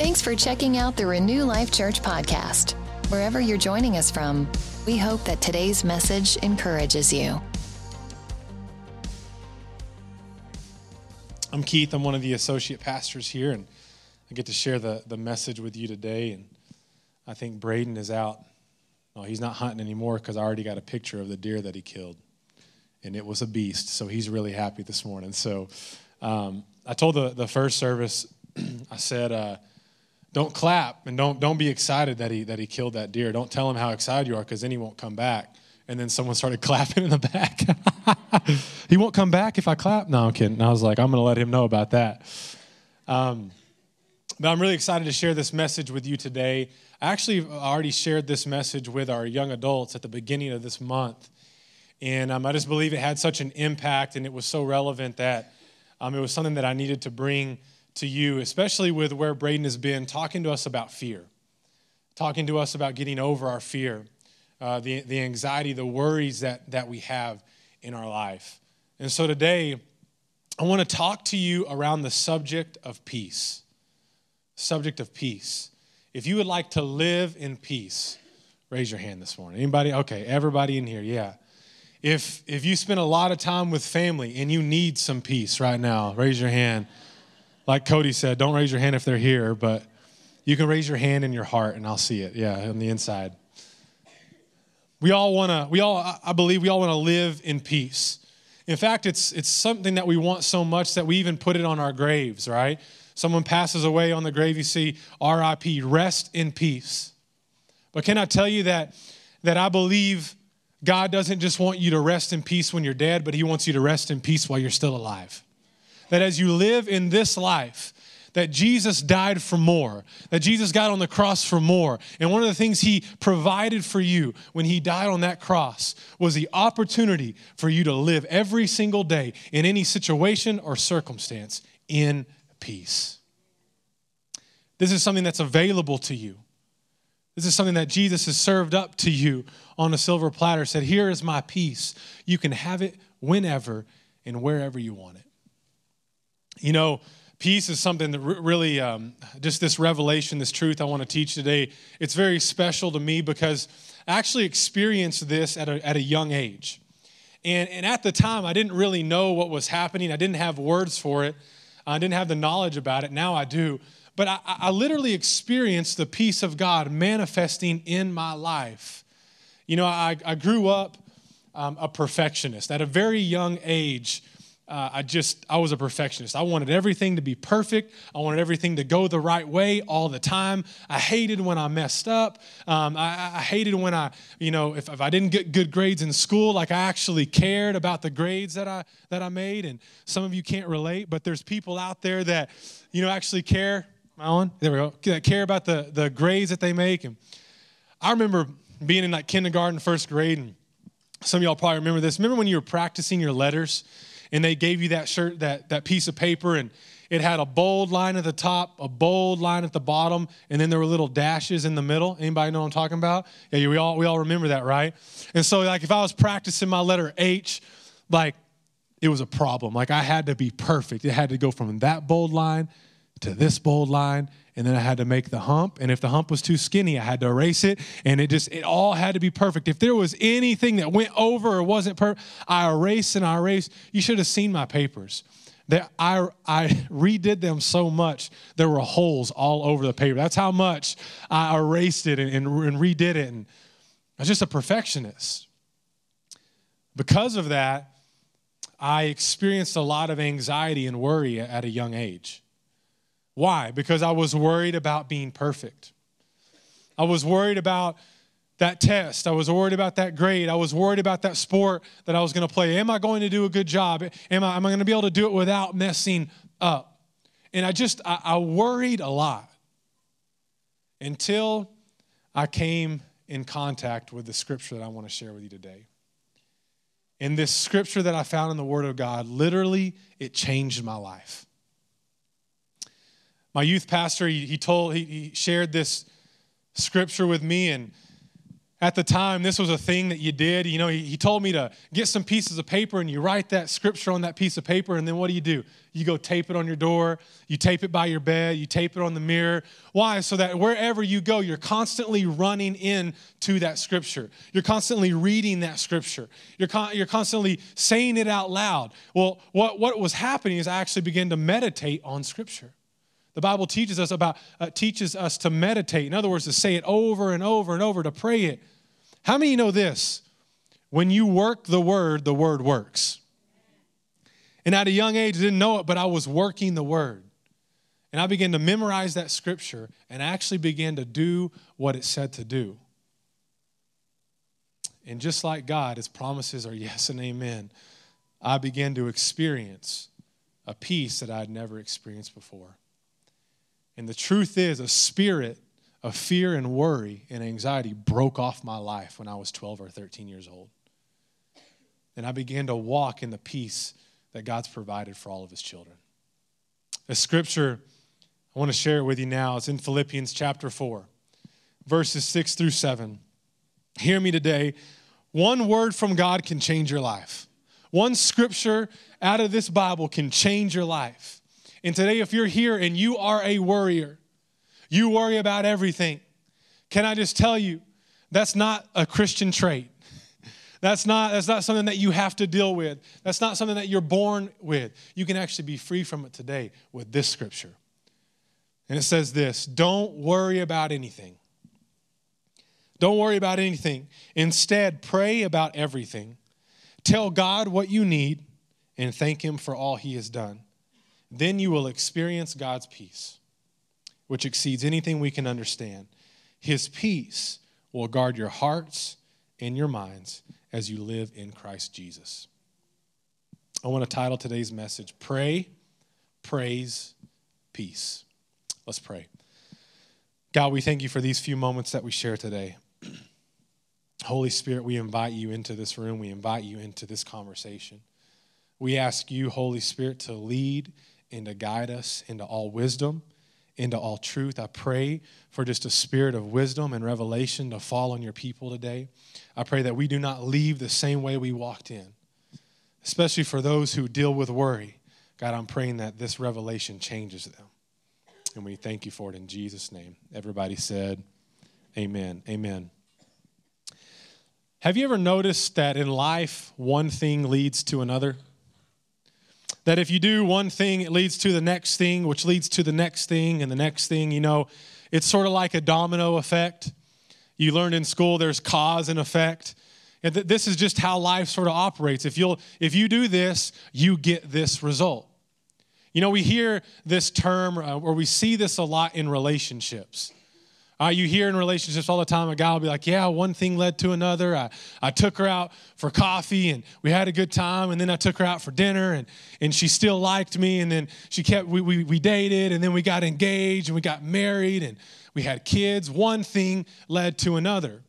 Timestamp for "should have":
234.02-234.26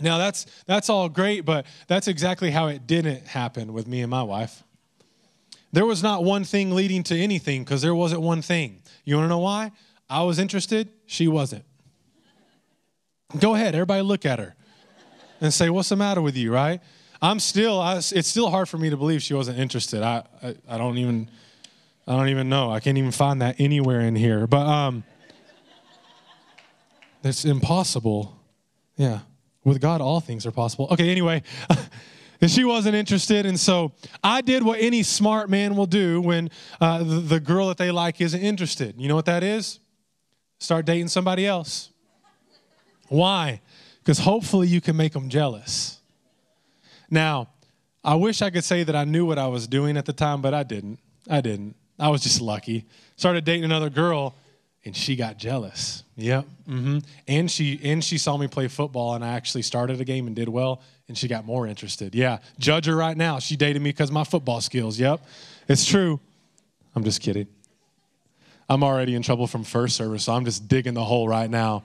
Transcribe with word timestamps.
Now, 0.00 0.18
that's, 0.18 0.46
that's 0.66 0.88
all 0.88 1.08
great, 1.08 1.44
but 1.44 1.66
that's 1.86 2.08
exactly 2.08 2.50
how 2.50 2.68
it 2.68 2.86
didn't 2.86 3.26
happen 3.26 3.72
with 3.72 3.86
me 3.86 4.00
and 4.02 4.10
my 4.10 4.22
wife. 4.22 4.62
There 5.72 5.86
was 5.86 6.02
not 6.02 6.24
one 6.24 6.44
thing 6.44 6.70
leading 6.70 7.02
to 7.04 7.18
anything 7.18 7.64
because 7.64 7.82
there 7.82 7.94
wasn't 7.94 8.22
one 8.22 8.40
thing. 8.40 8.82
You 9.04 9.16
want 9.16 9.26
to 9.26 9.28
know 9.28 9.38
why? 9.38 9.72
I 10.08 10.22
was 10.22 10.38
interested, 10.38 10.88
she 11.06 11.28
wasn't. 11.28 11.64
Go 13.38 13.54
ahead, 13.54 13.74
everybody 13.74 14.02
look 14.02 14.24
at 14.24 14.38
her 14.38 14.54
and 15.40 15.52
say, 15.52 15.68
What's 15.68 15.88
the 15.88 15.96
matter 15.96 16.22
with 16.22 16.36
you, 16.36 16.52
right? 16.52 16.80
I'm 17.20 17.40
still, 17.40 17.80
I, 17.80 17.96
it's 17.96 18.28
still 18.28 18.50
hard 18.50 18.68
for 18.68 18.78
me 18.78 18.90
to 18.90 18.96
believe 18.96 19.22
she 19.22 19.34
wasn't 19.34 19.58
interested. 19.58 20.02
I, 20.02 20.24
I, 20.42 20.54
I, 20.68 20.78
don't 20.78 20.98
even, 20.98 21.30
I 22.06 22.14
don't 22.14 22.28
even 22.28 22.48
know. 22.48 22.70
I 22.70 22.80
can't 22.80 22.98
even 22.98 23.10
find 23.10 23.40
that 23.42 23.56
anywhere 23.58 24.00
in 24.00 24.14
here. 24.14 24.46
But 24.46 24.66
um, 24.66 25.04
it's 27.24 27.44
impossible. 27.44 28.38
Yeah. 28.96 29.20
With 29.64 29.80
God, 29.80 30.00
all 30.00 30.20
things 30.20 30.46
are 30.46 30.52
possible. 30.52 30.88
Okay, 30.92 31.10
anyway. 31.10 31.42
and 32.40 32.50
she 32.50 32.64
wasn't 32.64 32.94
interested. 32.94 33.46
And 33.46 33.58
so 33.58 33.92
I 34.22 34.42
did 34.42 34.62
what 34.62 34.78
any 34.80 35.02
smart 35.02 35.48
man 35.48 35.74
will 35.74 35.86
do 35.86 36.20
when 36.20 36.50
uh, 36.80 36.98
the, 36.98 37.20
the 37.20 37.40
girl 37.40 37.68
that 37.68 37.78
they 37.78 37.90
like 37.90 38.20
isn't 38.20 38.40
interested. 38.40 38.94
You 38.98 39.08
know 39.08 39.16
what 39.16 39.26
that 39.26 39.42
is? 39.42 39.80
Start 40.60 40.84
dating 40.84 41.08
somebody 41.08 41.46
else. 41.46 41.90
Why? 43.08 43.60
Because 44.00 44.18
hopefully 44.18 44.68
you 44.68 44.80
can 44.80 44.96
make 44.96 45.12
them 45.12 45.28
jealous. 45.28 46.00
Now, 47.10 47.48
I 48.04 48.14
wish 48.14 48.42
I 48.42 48.50
could 48.50 48.64
say 48.64 48.84
that 48.84 48.94
I 48.94 49.04
knew 49.04 49.26
what 49.26 49.38
I 49.38 49.48
was 49.48 49.66
doing 49.66 49.96
at 49.96 50.06
the 50.06 50.12
time, 50.12 50.40
but 50.40 50.54
I 50.54 50.62
didn't. 50.62 50.98
I 51.28 51.40
didn't. 51.40 51.74
I 51.98 52.08
was 52.08 52.22
just 52.22 52.40
lucky. 52.40 52.84
Started 53.16 53.44
dating 53.44 53.64
another 53.64 53.90
girl, 53.90 54.34
and 54.84 54.94
she 54.94 55.16
got 55.16 55.38
jealous. 55.38 56.04
Yep. 56.16 56.46
Mm-hmm. 56.68 56.98
And 57.26 57.50
she 57.50 57.80
and 57.82 58.04
she 58.04 58.18
saw 58.18 58.36
me 58.36 58.46
play 58.46 58.68
football, 58.68 59.14
and 59.14 59.24
I 59.24 59.34
actually 59.34 59.62
started 59.62 60.00
a 60.00 60.04
game 60.04 60.26
and 60.26 60.36
did 60.36 60.48
well, 60.48 60.82
and 61.08 61.18
she 61.18 61.26
got 61.26 61.44
more 61.44 61.66
interested. 61.66 62.14
Yeah. 62.14 62.38
Judge 62.58 62.86
her 62.86 62.94
right 62.94 63.16
now. 63.16 63.38
She 63.38 63.56
dated 63.56 63.82
me 63.82 63.90
because 63.90 64.12
my 64.12 64.24
football 64.24 64.60
skills. 64.60 65.00
Yep. 65.00 65.20
It's 65.68 65.84
true. 65.84 66.20
I'm 66.94 67.02
just 67.02 67.20
kidding. 67.20 67.48
I'm 68.68 68.82
already 68.82 69.14
in 69.14 69.22
trouble 69.22 69.46
from 69.46 69.64
first 69.64 69.96
service, 69.96 70.24
so 70.24 70.32
I'm 70.32 70.44
just 70.44 70.68
digging 70.68 70.94
the 70.94 71.04
hole 71.04 71.28
right 71.28 71.50
now. 71.50 71.84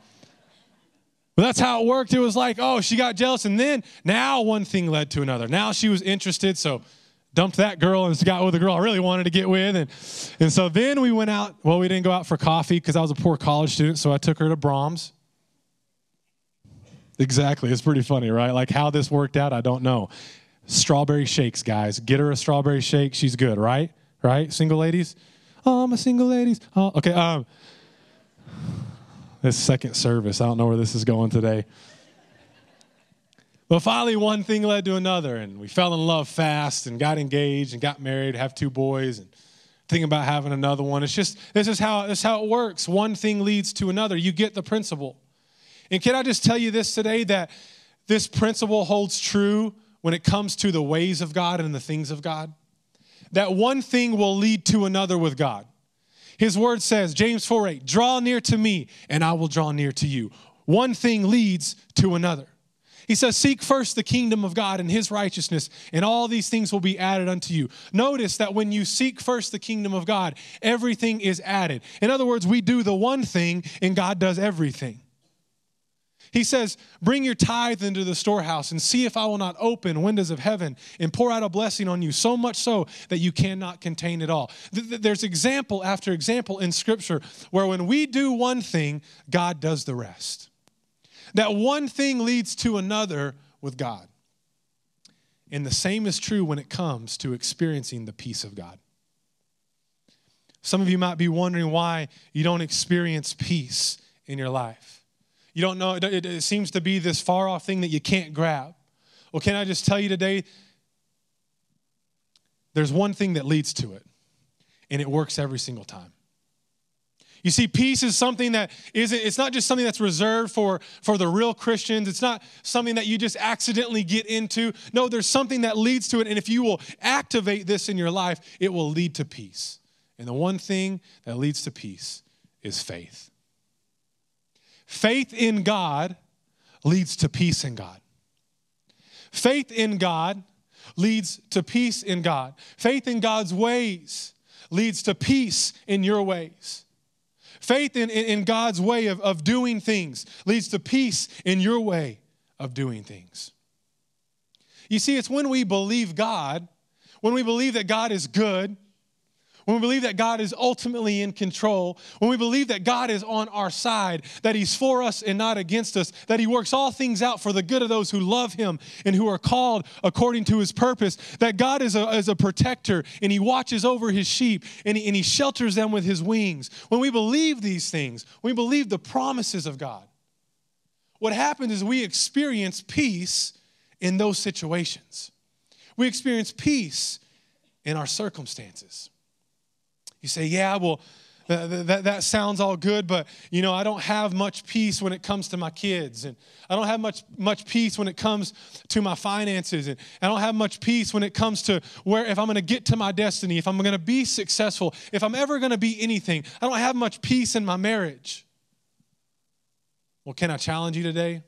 But 1.42 1.48
that's 1.48 1.60
how 1.60 1.82
it 1.82 1.88
worked. 1.88 2.14
It 2.14 2.20
was 2.20 2.36
like, 2.36 2.58
oh, 2.60 2.82
she 2.82 2.96
got 2.96 3.16
jealous. 3.16 3.46
And 3.46 3.60
then 3.60 3.84
now 4.04 4.44
one 4.44 4.64
thing 4.64 4.92
led 4.92 5.10
to 5.10 5.24
another. 5.24 5.48
Now 5.48 5.72
she 5.72 5.90
was 5.90 6.04
interested. 6.04 6.56
So 6.56 6.84
dumped 7.34 7.58
that 7.58 7.80
girl 7.80 8.06
and 8.06 8.24
got 8.24 8.46
with 8.46 8.54
a 8.54 8.60
girl 8.60 8.76
I 8.76 8.78
really 8.78 9.00
wanted 9.00 9.24
to 9.24 9.32
get 9.32 9.50
with. 9.50 9.76
And, 9.76 9.90
and 10.40 10.54
so 10.54 10.70
then 10.70 11.02
we 11.02 11.12
went 11.12 11.32
out. 11.32 11.56
Well, 11.64 11.80
we 11.80 11.88
didn't 11.88 12.04
go 12.04 12.12
out 12.12 12.28
for 12.28 12.38
coffee 12.38 12.76
because 12.76 12.96
I 12.96 13.02
was 13.02 13.10
a 13.10 13.16
poor 13.16 13.38
college 13.38 13.74
student. 13.74 13.98
So 13.98 14.14
I 14.14 14.20
took 14.20 14.38
her 14.38 14.50
to 14.50 14.56
Braum's. 14.56 15.14
Exactly. 17.18 17.72
It's 17.72 17.82
pretty 17.82 18.04
funny, 18.04 18.30
right? 18.30 18.52
Like 18.52 18.70
how 18.70 18.92
this 18.92 19.10
worked 19.10 19.36
out, 19.36 19.52
I 19.52 19.62
don't 19.62 19.82
know. 19.82 20.10
Strawberry 20.68 21.26
shakes, 21.26 21.64
guys. 21.64 22.00
Get 22.00 22.20
her 22.20 22.30
a 22.30 22.36
strawberry 22.36 22.82
shake. 22.82 23.16
She's 23.16 23.36
good, 23.36 23.58
right? 23.58 23.90
Right? 24.22 24.54
Single 24.54 24.78
ladies? 24.78 25.16
Oh, 25.66 25.86
I'm 25.86 25.92
a 25.92 25.98
single 25.98 26.28
ladies. 26.28 26.60
Oh, 26.76 26.92
okay. 26.98 27.14
Um, 27.14 27.48
this 29.42 29.58
second 29.58 29.96
service, 29.96 30.42
I 30.42 30.46
don't 30.46 30.58
know 30.58 30.68
where 30.68 30.78
this 30.78 30.96
is 30.96 31.04
going 31.04 31.30
today. 31.30 31.66
But 33.68 33.80
finally, 33.80 34.16
one 34.18 34.44
thing 34.44 34.64
led 34.64 34.86
to 34.86 34.96
another, 34.98 35.38
and 35.38 35.58
we 35.60 35.68
fell 35.68 35.94
in 35.94 36.06
love 36.06 36.28
fast 36.28 36.88
and 36.88 37.00
got 37.00 37.18
engaged 37.18 37.74
and 37.74 37.82
got 37.82 38.02
married, 38.02 38.36
have 38.36 38.54
two 38.54 38.70
boys, 38.70 39.20
and 39.20 39.30
thinking 39.88 40.04
about 40.04 40.26
having 40.26 40.52
another 40.52 40.84
one. 40.84 41.04
It's 41.04 41.14
just 41.14 41.38
this 41.54 41.68
is 41.68 41.80
how 41.80 42.06
this 42.08 42.20
is 42.20 42.24
how 42.24 42.44
it 42.44 42.50
works. 42.50 42.88
One 42.88 43.16
thing 43.16 43.42
leads 43.42 43.74
to 43.74 43.90
another. 43.90 44.16
You 44.16 44.32
get 44.32 44.54
the 44.54 44.64
principle. 44.64 45.18
And 45.90 46.02
can 46.02 46.16
I 46.16 46.24
just 46.24 46.44
tell 46.44 46.58
you 46.58 46.72
this 46.72 46.94
today 46.94 47.24
that 47.26 47.50
this 48.08 48.28
principle 48.28 48.86
holds 48.86 49.20
true 49.20 49.74
when 50.02 50.14
it 50.14 50.24
comes 50.24 50.56
to 50.58 50.72
the 50.72 50.84
ways 50.84 51.22
of 51.22 51.34
God 51.34 51.60
and 51.62 51.74
the 51.74 51.80
things 51.80 52.12
of 52.12 52.22
God? 52.22 52.54
That 53.32 53.54
one 53.54 53.82
thing 53.82 54.18
will 54.18 54.36
lead 54.36 54.66
to 54.66 54.86
another 54.86 55.18
with 55.18 55.38
God. 55.38 55.66
His 56.42 56.58
word 56.58 56.82
says, 56.82 57.14
James 57.14 57.46
4 57.46 57.68
8, 57.68 57.86
draw 57.86 58.20
near 58.20 58.42
to 58.42 58.58
me 58.58 58.88
and 59.12 59.24
I 59.24 59.34
will 59.34 59.48
draw 59.48 59.72
near 59.72 59.92
to 59.92 60.08
you. 60.08 60.32
One 60.66 60.96
thing 60.96 61.30
leads 61.30 61.76
to 61.98 62.16
another. 62.16 62.48
He 63.08 63.14
says, 63.14 63.38
Seek 63.38 63.62
first 63.62 63.96
the 63.96 64.02
kingdom 64.02 64.44
of 64.44 64.56
God 64.56 64.80
and 64.80 64.90
his 64.90 65.12
righteousness, 65.12 65.70
and 65.94 66.04
all 66.04 66.28
these 66.28 66.50
things 66.50 66.74
will 66.74 66.80
be 66.80 66.98
added 66.98 67.30
unto 67.30 67.54
you. 67.54 67.70
Notice 67.94 68.38
that 68.38 68.56
when 68.56 68.72
you 68.72 68.86
seek 68.86 69.22
first 69.22 69.52
the 69.52 69.60
kingdom 69.60 69.94
of 69.94 70.08
God, 70.08 70.34
everything 70.64 71.22
is 71.22 71.40
added. 71.46 71.84
In 72.02 72.10
other 72.10 72.26
words, 72.26 72.48
we 72.48 72.60
do 72.60 72.82
the 72.82 72.96
one 72.96 73.22
thing 73.22 73.64
and 73.80 73.96
God 73.96 74.18
does 74.18 74.40
everything. 74.40 75.01
He 76.32 76.46
says, 76.46 76.78
Bring 77.02 77.24
your 77.24 77.36
tithe 77.36 77.84
into 77.84 78.04
the 78.04 78.16
storehouse 78.16 78.72
and 78.72 78.82
see 78.82 79.06
if 79.06 79.18
I 79.18 79.26
will 79.26 79.38
not 79.38 79.56
open 79.60 80.02
windows 80.02 80.32
of 80.32 80.40
heaven 80.40 80.78
and 81.00 81.12
pour 81.12 81.32
out 81.32 81.44
a 81.44 81.50
blessing 81.50 81.90
on 81.90 82.02
you, 82.02 82.12
so 82.12 82.38
much 82.38 82.56
so 82.56 82.88
that 83.10 83.18
you 83.18 83.32
cannot 83.32 83.82
contain 83.82 84.22
it 84.22 84.30
all. 84.30 84.50
There's 84.72 85.24
example 85.24 85.84
after 85.84 86.14
example 86.14 86.60
in 86.60 86.72
Scripture 86.72 87.22
where 87.52 87.68
when 87.68 87.86
we 87.86 88.06
do 88.06 88.32
one 88.32 88.62
thing, 88.62 89.02
God 89.30 89.60
does 89.60 89.84
the 89.84 89.96
rest. 89.96 90.50
That 91.34 91.54
one 91.54 91.88
thing 91.88 92.24
leads 92.24 92.56
to 92.58 92.78
another 92.78 93.36
with 93.60 93.78
God. 93.78 94.08
And 95.52 95.66
the 95.66 95.74
same 95.74 96.08
is 96.08 96.18
true 96.18 96.46
when 96.46 96.60
it 96.60 96.70
comes 96.70 97.18
to 97.18 97.34
experiencing 97.34 98.06
the 98.06 98.14
peace 98.14 98.46
of 98.46 98.56
God. 98.56 98.80
Some 100.62 100.80
of 100.80 100.90
you 100.90 100.98
might 100.98 101.18
be 101.18 101.28
wondering 101.28 101.72
why 101.72 102.08
you 102.32 102.44
don't 102.44 102.62
experience 102.62 103.34
peace 103.34 103.98
in 104.28 104.38
your 104.38 104.50
life. 104.50 105.01
You 105.54 105.62
don't 105.62 105.78
know, 105.78 105.96
it, 105.96 106.26
it 106.26 106.44
seems 106.44 106.72
to 106.72 106.82
be 106.82 107.00
this 107.00 107.22
far 107.22 107.48
off 107.48 107.66
thing 107.66 107.82
that 107.82 107.90
you 107.90 108.00
can't 108.00 108.34
grab. 108.34 108.74
Well, 109.32 109.42
can 109.42 109.56
I 109.56 109.66
just 109.66 109.86
tell 109.86 110.00
you 110.00 110.10
today? 110.10 110.44
There's 112.74 112.92
one 112.92 113.14
thing 113.14 113.34
that 113.34 113.46
leads 113.46 113.74
to 113.76 113.94
it, 113.94 114.06
and 114.90 115.02
it 115.02 115.10
works 115.10 115.38
every 115.38 115.60
single 115.60 115.84
time. 115.84 116.14
You 117.44 117.50
see, 117.50 117.68
peace 117.68 118.04
is 118.04 118.16
something 118.16 118.52
that 118.52 118.72
isn't, 118.94 119.18
it's 119.18 119.38
not 119.38 119.52
just 119.52 119.68
something 119.68 119.84
that's 119.84 120.00
reserved 120.00 120.54
for, 120.54 120.80
for 121.02 121.18
the 121.18 121.28
real 121.28 121.56
Christians. 121.56 122.08
It's 122.08 122.22
not 122.22 122.44
something 122.62 122.96
that 122.96 123.08
you 123.08 123.18
just 123.18 123.36
accidentally 123.40 124.04
get 124.04 124.28
into. 124.28 124.74
No, 124.94 125.10
there's 125.10 125.26
something 125.26 125.62
that 125.62 125.76
leads 125.76 126.08
to 126.10 126.20
it. 126.20 126.28
And 126.28 126.38
if 126.38 126.48
you 126.48 126.62
will 126.62 126.80
activate 127.02 127.66
this 127.66 127.90
in 127.90 127.98
your 127.98 128.12
life, 128.12 128.40
it 128.60 128.72
will 128.72 128.92
lead 128.92 129.16
to 129.16 129.26
peace. 129.26 129.80
And 130.20 130.28
the 130.28 130.34
one 130.34 130.60
thing 130.60 131.02
that 131.26 131.38
leads 131.38 131.64
to 131.64 131.72
peace 131.72 132.22
is 132.62 132.84
faith. 132.84 133.31
Faith 134.92 135.34
in 135.34 135.64
God 135.64 136.18
leads 136.84 137.16
to 137.16 137.30
peace 137.30 137.64
in 137.64 137.76
God. 137.76 138.02
Faith 139.32 139.72
in 139.72 139.98
God 139.98 140.44
leads 140.98 141.40
to 141.52 141.64
peace 141.64 142.04
in 142.04 142.22
God. 142.22 142.56
Faith 142.76 143.08
in 143.08 143.22
God's 143.22 143.54
ways 143.54 144.34
leads 144.70 145.02
to 145.04 145.16
peace 145.16 145.72
in 145.88 146.04
your 146.04 146.22
ways. 146.22 146.84
Faith 147.62 147.96
in, 147.96 148.10
in, 148.10 148.26
in, 148.26 148.44
God's 148.44 148.82
way 148.82 149.08
of, 149.08 149.22
of 149.22 149.46
doing 149.46 149.80
things 149.80 150.26
leads 150.46 150.68
to 150.68 150.78
peace 150.78 151.30
in 151.46 151.62
your 151.62 151.80
way 151.80 152.20
of 152.60 152.74
doing 152.74 153.02
things. 153.02 153.52
You 154.90 155.00
see, 155.00 155.16
it's 155.16 155.30
when 155.30 155.48
we 155.48 155.64
believe 155.64 156.16
God, 156.16 156.68
when 157.22 157.34
we 157.34 157.44
believe 157.44 157.76
that 157.76 157.88
God 157.88 158.12
is 158.12 158.28
good, 158.28 158.76
when 159.66 159.76
we 159.76 159.82
believe 159.82 160.02
that 160.04 160.18
God 160.18 160.42
is 160.42 160.54
ultimately 160.58 161.22
in 161.22 161.32
control, 161.32 161.98
when 162.20 162.30
we 162.30 162.38
believe 162.38 162.70
that 162.70 162.84
God 162.84 163.10
is 163.10 163.24
on 163.24 163.48
our 163.50 163.70
side, 163.70 164.24
that 164.44 164.56
He's 164.56 164.76
for 164.76 165.04
us 165.04 165.22
and 165.22 165.38
not 165.38 165.58
against 165.58 165.98
us, 165.98 166.12
that 166.28 166.40
He 166.40 166.48
works 166.48 166.74
all 166.74 166.92
things 166.92 167.22
out 167.22 167.42
for 167.42 167.54
the 167.54 167.64
good 167.64 167.82
of 167.82 167.90
those 167.90 168.12
who 168.12 168.20
love 168.20 168.54
Him 168.54 168.80
and 169.06 169.16
who 169.16 169.28
are 169.28 169.38
called 169.38 169.86
according 170.04 170.46
to 170.46 170.60
His 170.60 170.72
purpose, 170.72 171.16
that 171.40 171.58
God 171.58 171.82
is 171.82 171.96
a, 171.96 172.10
is 172.10 172.28
a 172.28 172.36
protector 172.36 173.04
and 173.22 173.32
He 173.32 173.40
watches 173.40 173.86
over 173.86 174.12
His 174.12 174.28
sheep 174.28 174.64
and 174.86 174.98
he, 174.98 175.08
and 175.08 175.16
he 175.16 175.22
shelters 175.22 175.76
them 175.76 175.92
with 175.92 176.04
His 176.04 176.22
wings. 176.22 176.70
When 176.90 177.00
we 177.00 177.10
believe 177.10 177.62
these 177.62 177.90
things, 177.90 178.26
we 178.42 178.54
believe 178.54 178.90
the 178.90 179.00
promises 179.00 179.66
of 179.66 179.78
God, 179.78 180.04
what 181.20 181.34
happens 181.34 181.72
is 181.72 181.84
we 181.84 182.04
experience 182.04 182.82
peace 182.82 183.54
in 184.00 184.18
those 184.18 184.40
situations. 184.40 185.32
We 185.96 186.08
experience 186.08 186.52
peace 186.52 187.20
in 187.86 187.96
our 187.96 188.08
circumstances. 188.08 189.10
You 190.22 190.30
say, 190.30 190.46
yeah, 190.46 190.78
well, 190.78 191.02
that, 191.48 191.88
that, 191.88 192.04
that, 192.06 192.24
sounds 192.24 192.60
all 192.60 192.78
good, 192.78 193.08
but 193.08 193.28
you 193.50 193.62
know, 193.62 193.74
I 193.74 193.84
don't 193.84 194.02
have 194.02 194.34
much 194.34 194.66
peace 194.66 195.02
when 195.02 195.12
it 195.12 195.22
comes 195.22 195.50
to 195.50 195.58
my 195.58 195.70
kids, 195.70 196.24
and 196.24 196.38
I 196.70 196.76
don't 196.76 196.88
have 196.88 197.00
much 197.00 197.24
much 197.38 197.66
peace 197.66 197.98
when 197.98 198.08
it 198.08 198.16
comes 198.16 198.54
to 198.90 199.02
my 199.02 199.16
finances, 199.16 199.88
and 199.88 199.98
I 200.22 200.28
don't 200.28 200.40
have 200.40 200.56
much 200.56 200.80
peace 200.80 201.14
when 201.14 201.24
it 201.24 201.34
comes 201.34 201.64
to 201.64 201.82
where 202.04 202.26
if 202.26 202.40
I'm 202.40 202.46
going 202.46 202.56
to 202.56 202.62
get 202.62 202.86
to 202.86 202.96
my 202.96 203.12
destiny, 203.12 203.58
if 203.58 203.68
I'm 203.68 203.78
going 203.78 203.92
to 203.92 204.00
be 204.00 204.24
successful, 204.24 204.94
if 205.12 205.24
I'm 205.24 205.36
ever 205.36 205.60
going 205.60 205.72
to 205.72 205.78
be 205.78 206.02
anything. 206.02 206.46
I 206.62 206.68
don't 206.68 206.78
have 206.78 206.96
much 206.96 207.22
peace 207.22 207.56
in 207.56 207.66
my 207.66 207.76
marriage. 207.76 208.46
Well, 210.24 210.34
can 210.34 210.52
I 210.52 210.58
challenge 210.58 210.96
you 210.96 211.04
today? 211.04 211.42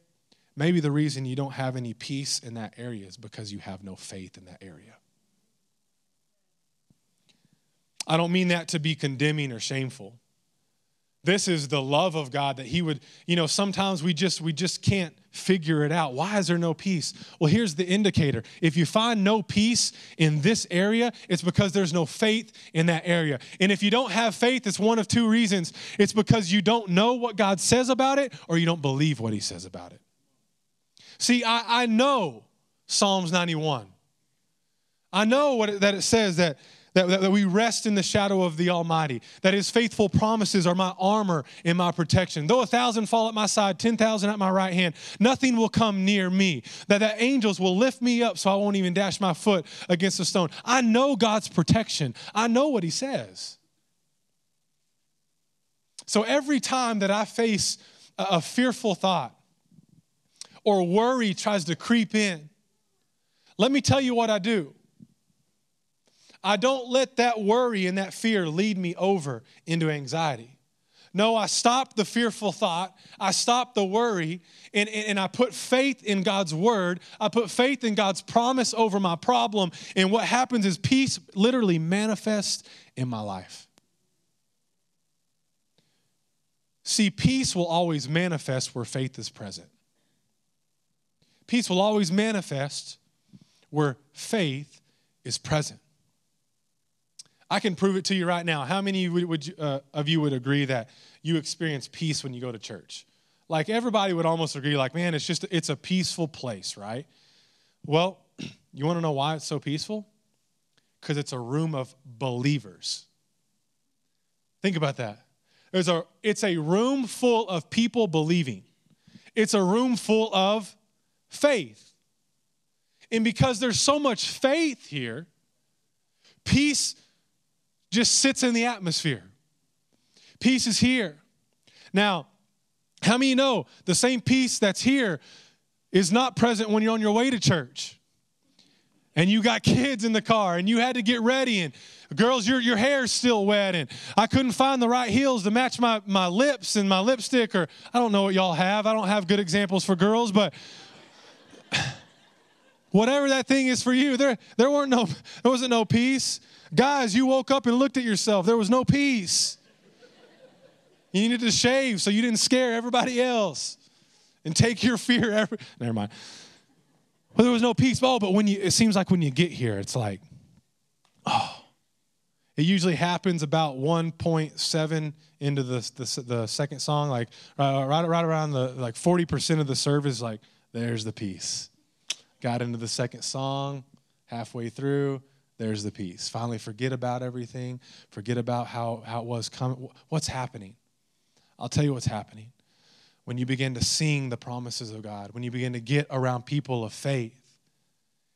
Maybe 0.55 0.79
the 0.79 0.91
reason 0.91 1.25
you 1.25 1.35
don't 1.35 1.53
have 1.53 1.75
any 1.75 1.93
peace 1.93 2.39
in 2.39 2.55
that 2.55 2.73
area 2.77 3.05
is 3.05 3.17
because 3.17 3.51
you 3.51 3.59
have 3.59 3.83
no 3.83 3.95
faith 3.95 4.37
in 4.37 4.45
that 4.45 4.61
area. 4.61 4.97
I 8.05 8.17
don't 8.17 8.31
mean 8.31 8.49
that 8.49 8.69
to 8.69 8.79
be 8.79 8.95
condemning 8.95 9.51
or 9.51 9.59
shameful. 9.59 10.19
This 11.25 11.47
is 11.47 11.69
the 11.69 11.81
love 11.81 12.15
of 12.15 12.31
God 12.31 12.57
that 12.57 12.65
he 12.65 12.81
would, 12.81 12.99
you 13.25 13.37
know, 13.37 13.47
sometimes 13.47 14.03
we 14.03 14.13
just 14.13 14.41
we 14.41 14.51
just 14.51 14.81
can't 14.81 15.15
figure 15.31 15.85
it 15.85 15.91
out. 15.91 16.13
Why 16.13 16.37
is 16.37 16.47
there 16.47 16.57
no 16.57 16.73
peace? 16.73 17.13
Well, 17.39 17.49
here's 17.49 17.75
the 17.75 17.85
indicator. 17.85 18.43
If 18.61 18.75
you 18.75 18.85
find 18.85 19.23
no 19.23 19.41
peace 19.41 19.93
in 20.17 20.41
this 20.41 20.67
area, 20.69 21.13
it's 21.29 21.41
because 21.41 21.71
there's 21.71 21.93
no 21.93 22.05
faith 22.05 22.51
in 22.73 22.87
that 22.87 23.03
area. 23.05 23.39
And 23.61 23.71
if 23.71 23.81
you 23.81 23.89
don't 23.89 24.11
have 24.11 24.35
faith, 24.35 24.67
it's 24.67 24.77
one 24.77 24.99
of 24.99 25.07
two 25.07 25.29
reasons. 25.29 25.71
It's 25.97 26.11
because 26.11 26.51
you 26.51 26.61
don't 26.61 26.89
know 26.89 27.13
what 27.13 27.37
God 27.37 27.61
says 27.61 27.87
about 27.87 28.19
it 28.19 28.33
or 28.49 28.57
you 28.57 28.65
don't 28.65 28.81
believe 28.81 29.21
what 29.21 29.31
he 29.31 29.39
says 29.39 29.63
about 29.63 29.93
it. 29.93 30.01
See, 31.19 31.45
I, 31.45 31.83
I 31.83 31.85
know 31.85 32.43
Psalms 32.85 33.31
91. 33.31 33.87
I 35.13 35.25
know 35.25 35.55
what 35.55 35.69
it, 35.69 35.81
that 35.81 35.93
it 35.93 36.01
says 36.01 36.37
that 36.37 36.57
that, 36.93 37.07
that, 37.07 37.21
that, 37.21 37.31
we 37.31 37.45
rest 37.45 37.85
in 37.85 37.95
the 37.95 38.03
shadow 38.03 38.43
of 38.43 38.57
the 38.57 38.69
Almighty, 38.69 39.21
that 39.41 39.53
His 39.53 39.69
faithful 39.69 40.09
promises 40.09 40.67
are 40.67 40.75
my 40.75 40.93
armor 40.99 41.43
and 41.65 41.77
my 41.77 41.91
protection. 41.91 42.47
Though 42.47 42.61
a 42.61 42.65
thousand 42.65 43.07
fall 43.07 43.27
at 43.27 43.33
my 43.33 43.47
side, 43.47 43.79
10,000 43.79 44.29
at 44.29 44.39
my 44.39 44.49
right 44.49 44.73
hand, 44.73 44.95
nothing 45.19 45.57
will 45.57 45.69
come 45.69 46.05
near 46.05 46.29
me. 46.29 46.63
That, 46.87 46.99
that 46.99 47.15
angels 47.17 47.59
will 47.59 47.75
lift 47.75 48.01
me 48.01 48.21
up 48.21 48.37
so 48.37 48.51
I 48.51 48.55
won't 48.55 48.75
even 48.75 48.93
dash 48.93 49.19
my 49.19 49.33
foot 49.33 49.65
against 49.89 50.19
a 50.19 50.25
stone. 50.25 50.49
I 50.63 50.81
know 50.81 51.15
God's 51.15 51.47
protection, 51.47 52.15
I 52.33 52.47
know 52.47 52.67
what 52.67 52.83
He 52.83 52.89
says. 52.89 53.57
So 56.05 56.23
every 56.23 56.59
time 56.59 56.99
that 56.99 57.11
I 57.11 57.25
face 57.25 57.77
a, 58.17 58.25
a 58.31 58.41
fearful 58.41 58.93
thought 58.93 59.35
or 60.63 60.85
worry 60.85 61.33
tries 61.33 61.65
to 61.65 61.75
creep 61.75 62.13
in, 62.13 62.49
let 63.57 63.71
me 63.71 63.81
tell 63.81 64.01
you 64.01 64.13
what 64.15 64.29
I 64.29 64.39
do. 64.39 64.73
I 66.43 66.57
don't 66.57 66.89
let 66.89 67.17
that 67.17 67.39
worry 67.39 67.87
and 67.87 67.97
that 67.97 68.13
fear 68.13 68.47
lead 68.47 68.77
me 68.77 68.95
over 68.95 69.43
into 69.65 69.89
anxiety. 69.89 70.57
No, 71.13 71.35
I 71.35 71.45
stop 71.45 71.95
the 71.95 72.05
fearful 72.05 72.51
thought. 72.51 72.95
I 73.19 73.31
stop 73.31 73.75
the 73.75 73.85
worry, 73.85 74.41
and, 74.73 74.89
and, 74.89 75.19
I 75.19 75.27
put 75.27 75.53
faith 75.53 76.03
in 76.03 76.23
God's 76.23 76.55
word. 76.55 77.01
I 77.21 77.29
put 77.29 77.51
faith 77.51 77.83
in 77.83 77.93
God's 77.93 78.23
promise 78.23 78.73
over 78.73 78.99
my 78.99 79.15
problem. 79.15 79.71
And 79.95 80.11
what 80.11 80.25
happens 80.25 80.65
is 80.65 80.79
peace 80.79 81.19
literally 81.35 81.77
manifests 81.77 82.67
in 82.95 83.07
my 83.07 83.21
life. 83.21 83.67
See, 86.83 87.11
peace 87.11 87.55
will 87.55 87.67
always 87.67 88.09
manifest 88.09 88.73
where 88.73 88.83
faith 88.83 89.19
is 89.19 89.29
present. 89.29 89.67
Peace 91.45 91.69
will 91.69 91.79
always 91.79 92.11
manifest 92.11 92.97
where 93.69 93.97
faith 94.13 94.81
is 95.23 95.37
present. 95.37 95.79
I 97.53 97.59
can 97.59 97.75
prove 97.75 97.95
it 97.95 98.05
to 98.05 98.15
you 98.15 98.25
right 98.25 98.45
now. 98.45 98.63
How 98.63 98.81
many 98.81 99.07
would, 99.09 99.25
would 99.25 99.55
uh, 99.59 99.79
of 99.93 100.09
you 100.09 100.21
would 100.21 100.33
agree 100.33 100.65
that 100.65 100.89
you 101.21 101.37
experience 101.37 101.87
peace 101.91 102.23
when 102.23 102.33
you 102.33 102.41
go 102.41 102.51
to 102.51 102.59
church? 102.59 103.05
like 103.49 103.69
everybody 103.69 104.13
would 104.13 104.25
almost 104.25 104.55
agree, 104.55 104.75
like, 104.75 104.95
man, 104.95 105.13
it's 105.13 105.27
just, 105.27 105.45
it's 105.51 105.69
a 105.69 105.75
peaceful 105.75 106.27
place, 106.27 106.77
right? 106.77 107.05
Well, 107.85 108.19
you 108.73 108.85
want 108.85 108.97
to 108.97 109.01
know 109.01 109.11
why 109.11 109.35
it's 109.35 109.45
so 109.45 109.59
peaceful? 109.59 110.07
Because 110.99 111.17
it's 111.17 111.33
a 111.33 111.39
room 111.39 111.75
of 111.75 111.93
believers. 112.03 113.05
Think 114.61 114.77
about 114.77 114.97
that. 114.97 115.19
There's 115.71 115.89
a, 115.89 116.03
it's 116.21 116.43
a 116.43 116.57
room 116.57 117.05
full 117.05 117.49
of 117.49 117.69
people 117.69 118.07
believing. 118.07 118.63
It's 119.35 119.53
a 119.53 119.61
room 119.61 119.97
full 119.97 120.33
of 120.33 120.75
faith. 121.29 121.93
And 123.11 123.23
because 123.23 123.59
there's 123.59 123.79
so 123.79 123.99
much 123.99 124.29
faith 124.29 124.87
here, 124.87 125.27
peace 126.43 126.95
just 127.93 128.19
sits 128.19 128.43
in 128.43 128.53
the 128.53 128.65
atmosphere. 128.65 129.23
Peace 130.39 130.67
is 130.67 130.79
here. 130.79 131.17
Now, 131.93 132.27
how 133.03 133.17
many 133.17 133.35
know 133.35 133.67
the 133.85 133.95
same 133.95 134.19
peace 134.19 134.59
that's 134.59 134.81
here 134.81 135.19
is 135.91 136.11
not 136.11 136.35
present 136.35 136.69
when 136.69 136.81
you're 136.83 136.93
on 136.93 137.01
your 137.01 137.13
way 137.13 137.29
to 137.29 137.39
church? 137.39 137.99
And 139.15 139.29
you 139.29 139.43
got 139.43 139.61
kids 139.61 140.05
in 140.05 140.11
the 140.11 140.23
car 140.23 140.57
and 140.57 140.67
you 140.67 140.79
had 140.79 140.95
to 140.95 141.03
get 141.03 141.21
ready 141.21 141.59
and 141.59 141.71
girls 142.15 142.47
your, 142.47 142.59
your 142.59 142.77
hair's 142.77 143.11
still 143.11 143.45
wet 143.45 143.75
and 143.75 143.87
I 144.17 144.25
couldn't 144.25 144.53
find 144.53 144.81
the 144.81 144.89
right 144.89 145.09
heels 145.09 145.43
to 145.43 145.51
match 145.51 145.79
my, 145.79 146.01
my 146.07 146.27
lips 146.27 146.75
and 146.75 146.89
my 146.89 146.99
lipstick 146.99 147.53
or 147.53 147.67
I 147.93 147.99
don't 147.99 148.11
know 148.11 148.23
what 148.23 148.33
y'all 148.33 148.53
have. 148.53 148.87
I 148.87 148.93
don't 148.93 149.07
have 149.07 149.27
good 149.27 149.39
examples 149.39 149.85
for 149.85 149.95
girls, 149.95 150.31
but 150.31 150.55
whatever 152.89 153.29
that 153.29 153.45
thing 153.45 153.67
is 153.67 153.83
for 153.83 153.93
you, 153.93 154.17
there, 154.17 154.39
there 154.57 154.71
weren't 154.71 154.89
no 154.89 155.05
there 155.05 155.51
wasn't 155.51 155.69
no 155.69 155.85
peace. 155.85 156.39
Guys, 156.73 157.15
you 157.15 157.25
woke 157.25 157.51
up 157.51 157.65
and 157.65 157.75
looked 157.75 157.97
at 157.97 158.03
yourself. 158.03 158.45
There 158.45 158.57
was 158.57 158.69
no 158.69 158.83
peace. 158.83 159.57
You 161.11 161.21
needed 161.21 161.41
to 161.41 161.51
shave 161.51 162.01
so 162.01 162.09
you 162.09 162.21
didn't 162.21 162.39
scare 162.39 162.73
everybody 162.73 163.21
else 163.21 163.77
and 164.43 164.55
take 164.55 164.83
your 164.83 164.97
fear. 164.97 165.31
Every, 165.33 165.57
never 165.79 165.93
mind. 165.93 166.11
Well, 167.35 167.43
there 167.43 167.53
was 167.53 167.61
no 167.61 167.73
peace. 167.73 167.99
Oh, 168.01 168.19
but 168.19 168.33
when 168.33 168.47
you, 168.47 168.59
it 168.59 168.71
seems 168.71 168.95
like 168.95 169.11
when 169.11 169.21
you 169.21 169.31
get 169.31 169.51
here, 169.51 169.77
it's 169.77 169.95
like, 169.95 170.21
oh. 171.25 171.59
It 172.55 172.63
usually 172.63 172.93
happens 172.93 173.41
about 173.41 173.77
1.7 173.77 175.13
into 175.39 175.63
the, 175.63 175.91
the, 175.95 176.21
the 176.21 176.47
second 176.47 176.79
song, 176.79 177.09
like 177.09 177.29
uh, 177.57 177.83
right, 177.87 178.07
right 178.07 178.23
around 178.23 178.51
the 178.51 178.69
like 178.69 178.93
40% 178.93 179.59
of 179.59 179.65
the 179.65 179.75
service, 179.75 180.21
like 180.21 180.39
there's 180.71 181.03
the 181.03 181.11
peace. 181.11 181.71
Got 182.41 182.61
into 182.61 182.77
the 182.77 182.87
second 182.87 183.23
song, 183.23 183.83
halfway 184.27 184.69
through, 184.69 185.23
there's 185.57 185.83
the 185.83 185.91
peace. 185.91 186.29
Finally, 186.29 186.57
forget 186.57 186.91
about 186.91 187.21
everything, 187.21 187.79
forget 188.09 188.37
about 188.37 188.67
how, 188.67 189.03
how 189.05 189.21
it 189.21 189.25
was 189.25 189.49
coming. 189.49 189.87
What's 190.09 190.27
happening? 190.27 190.75
I'll 191.59 191.69
tell 191.69 191.83
you 191.83 191.93
what's 191.93 192.05
happening. 192.05 192.51
When 193.25 193.37
you 193.37 193.45
begin 193.45 193.73
to 193.75 193.83
sing 193.83 194.29
the 194.29 194.37
promises 194.37 194.91
of 194.91 195.01
God, 195.01 195.31
when 195.31 195.43
you 195.43 195.51
begin 195.51 195.73
to 195.73 195.79
get 195.79 196.07
around 196.09 196.45
people 196.45 196.83
of 196.83 196.91
faith, 196.91 197.39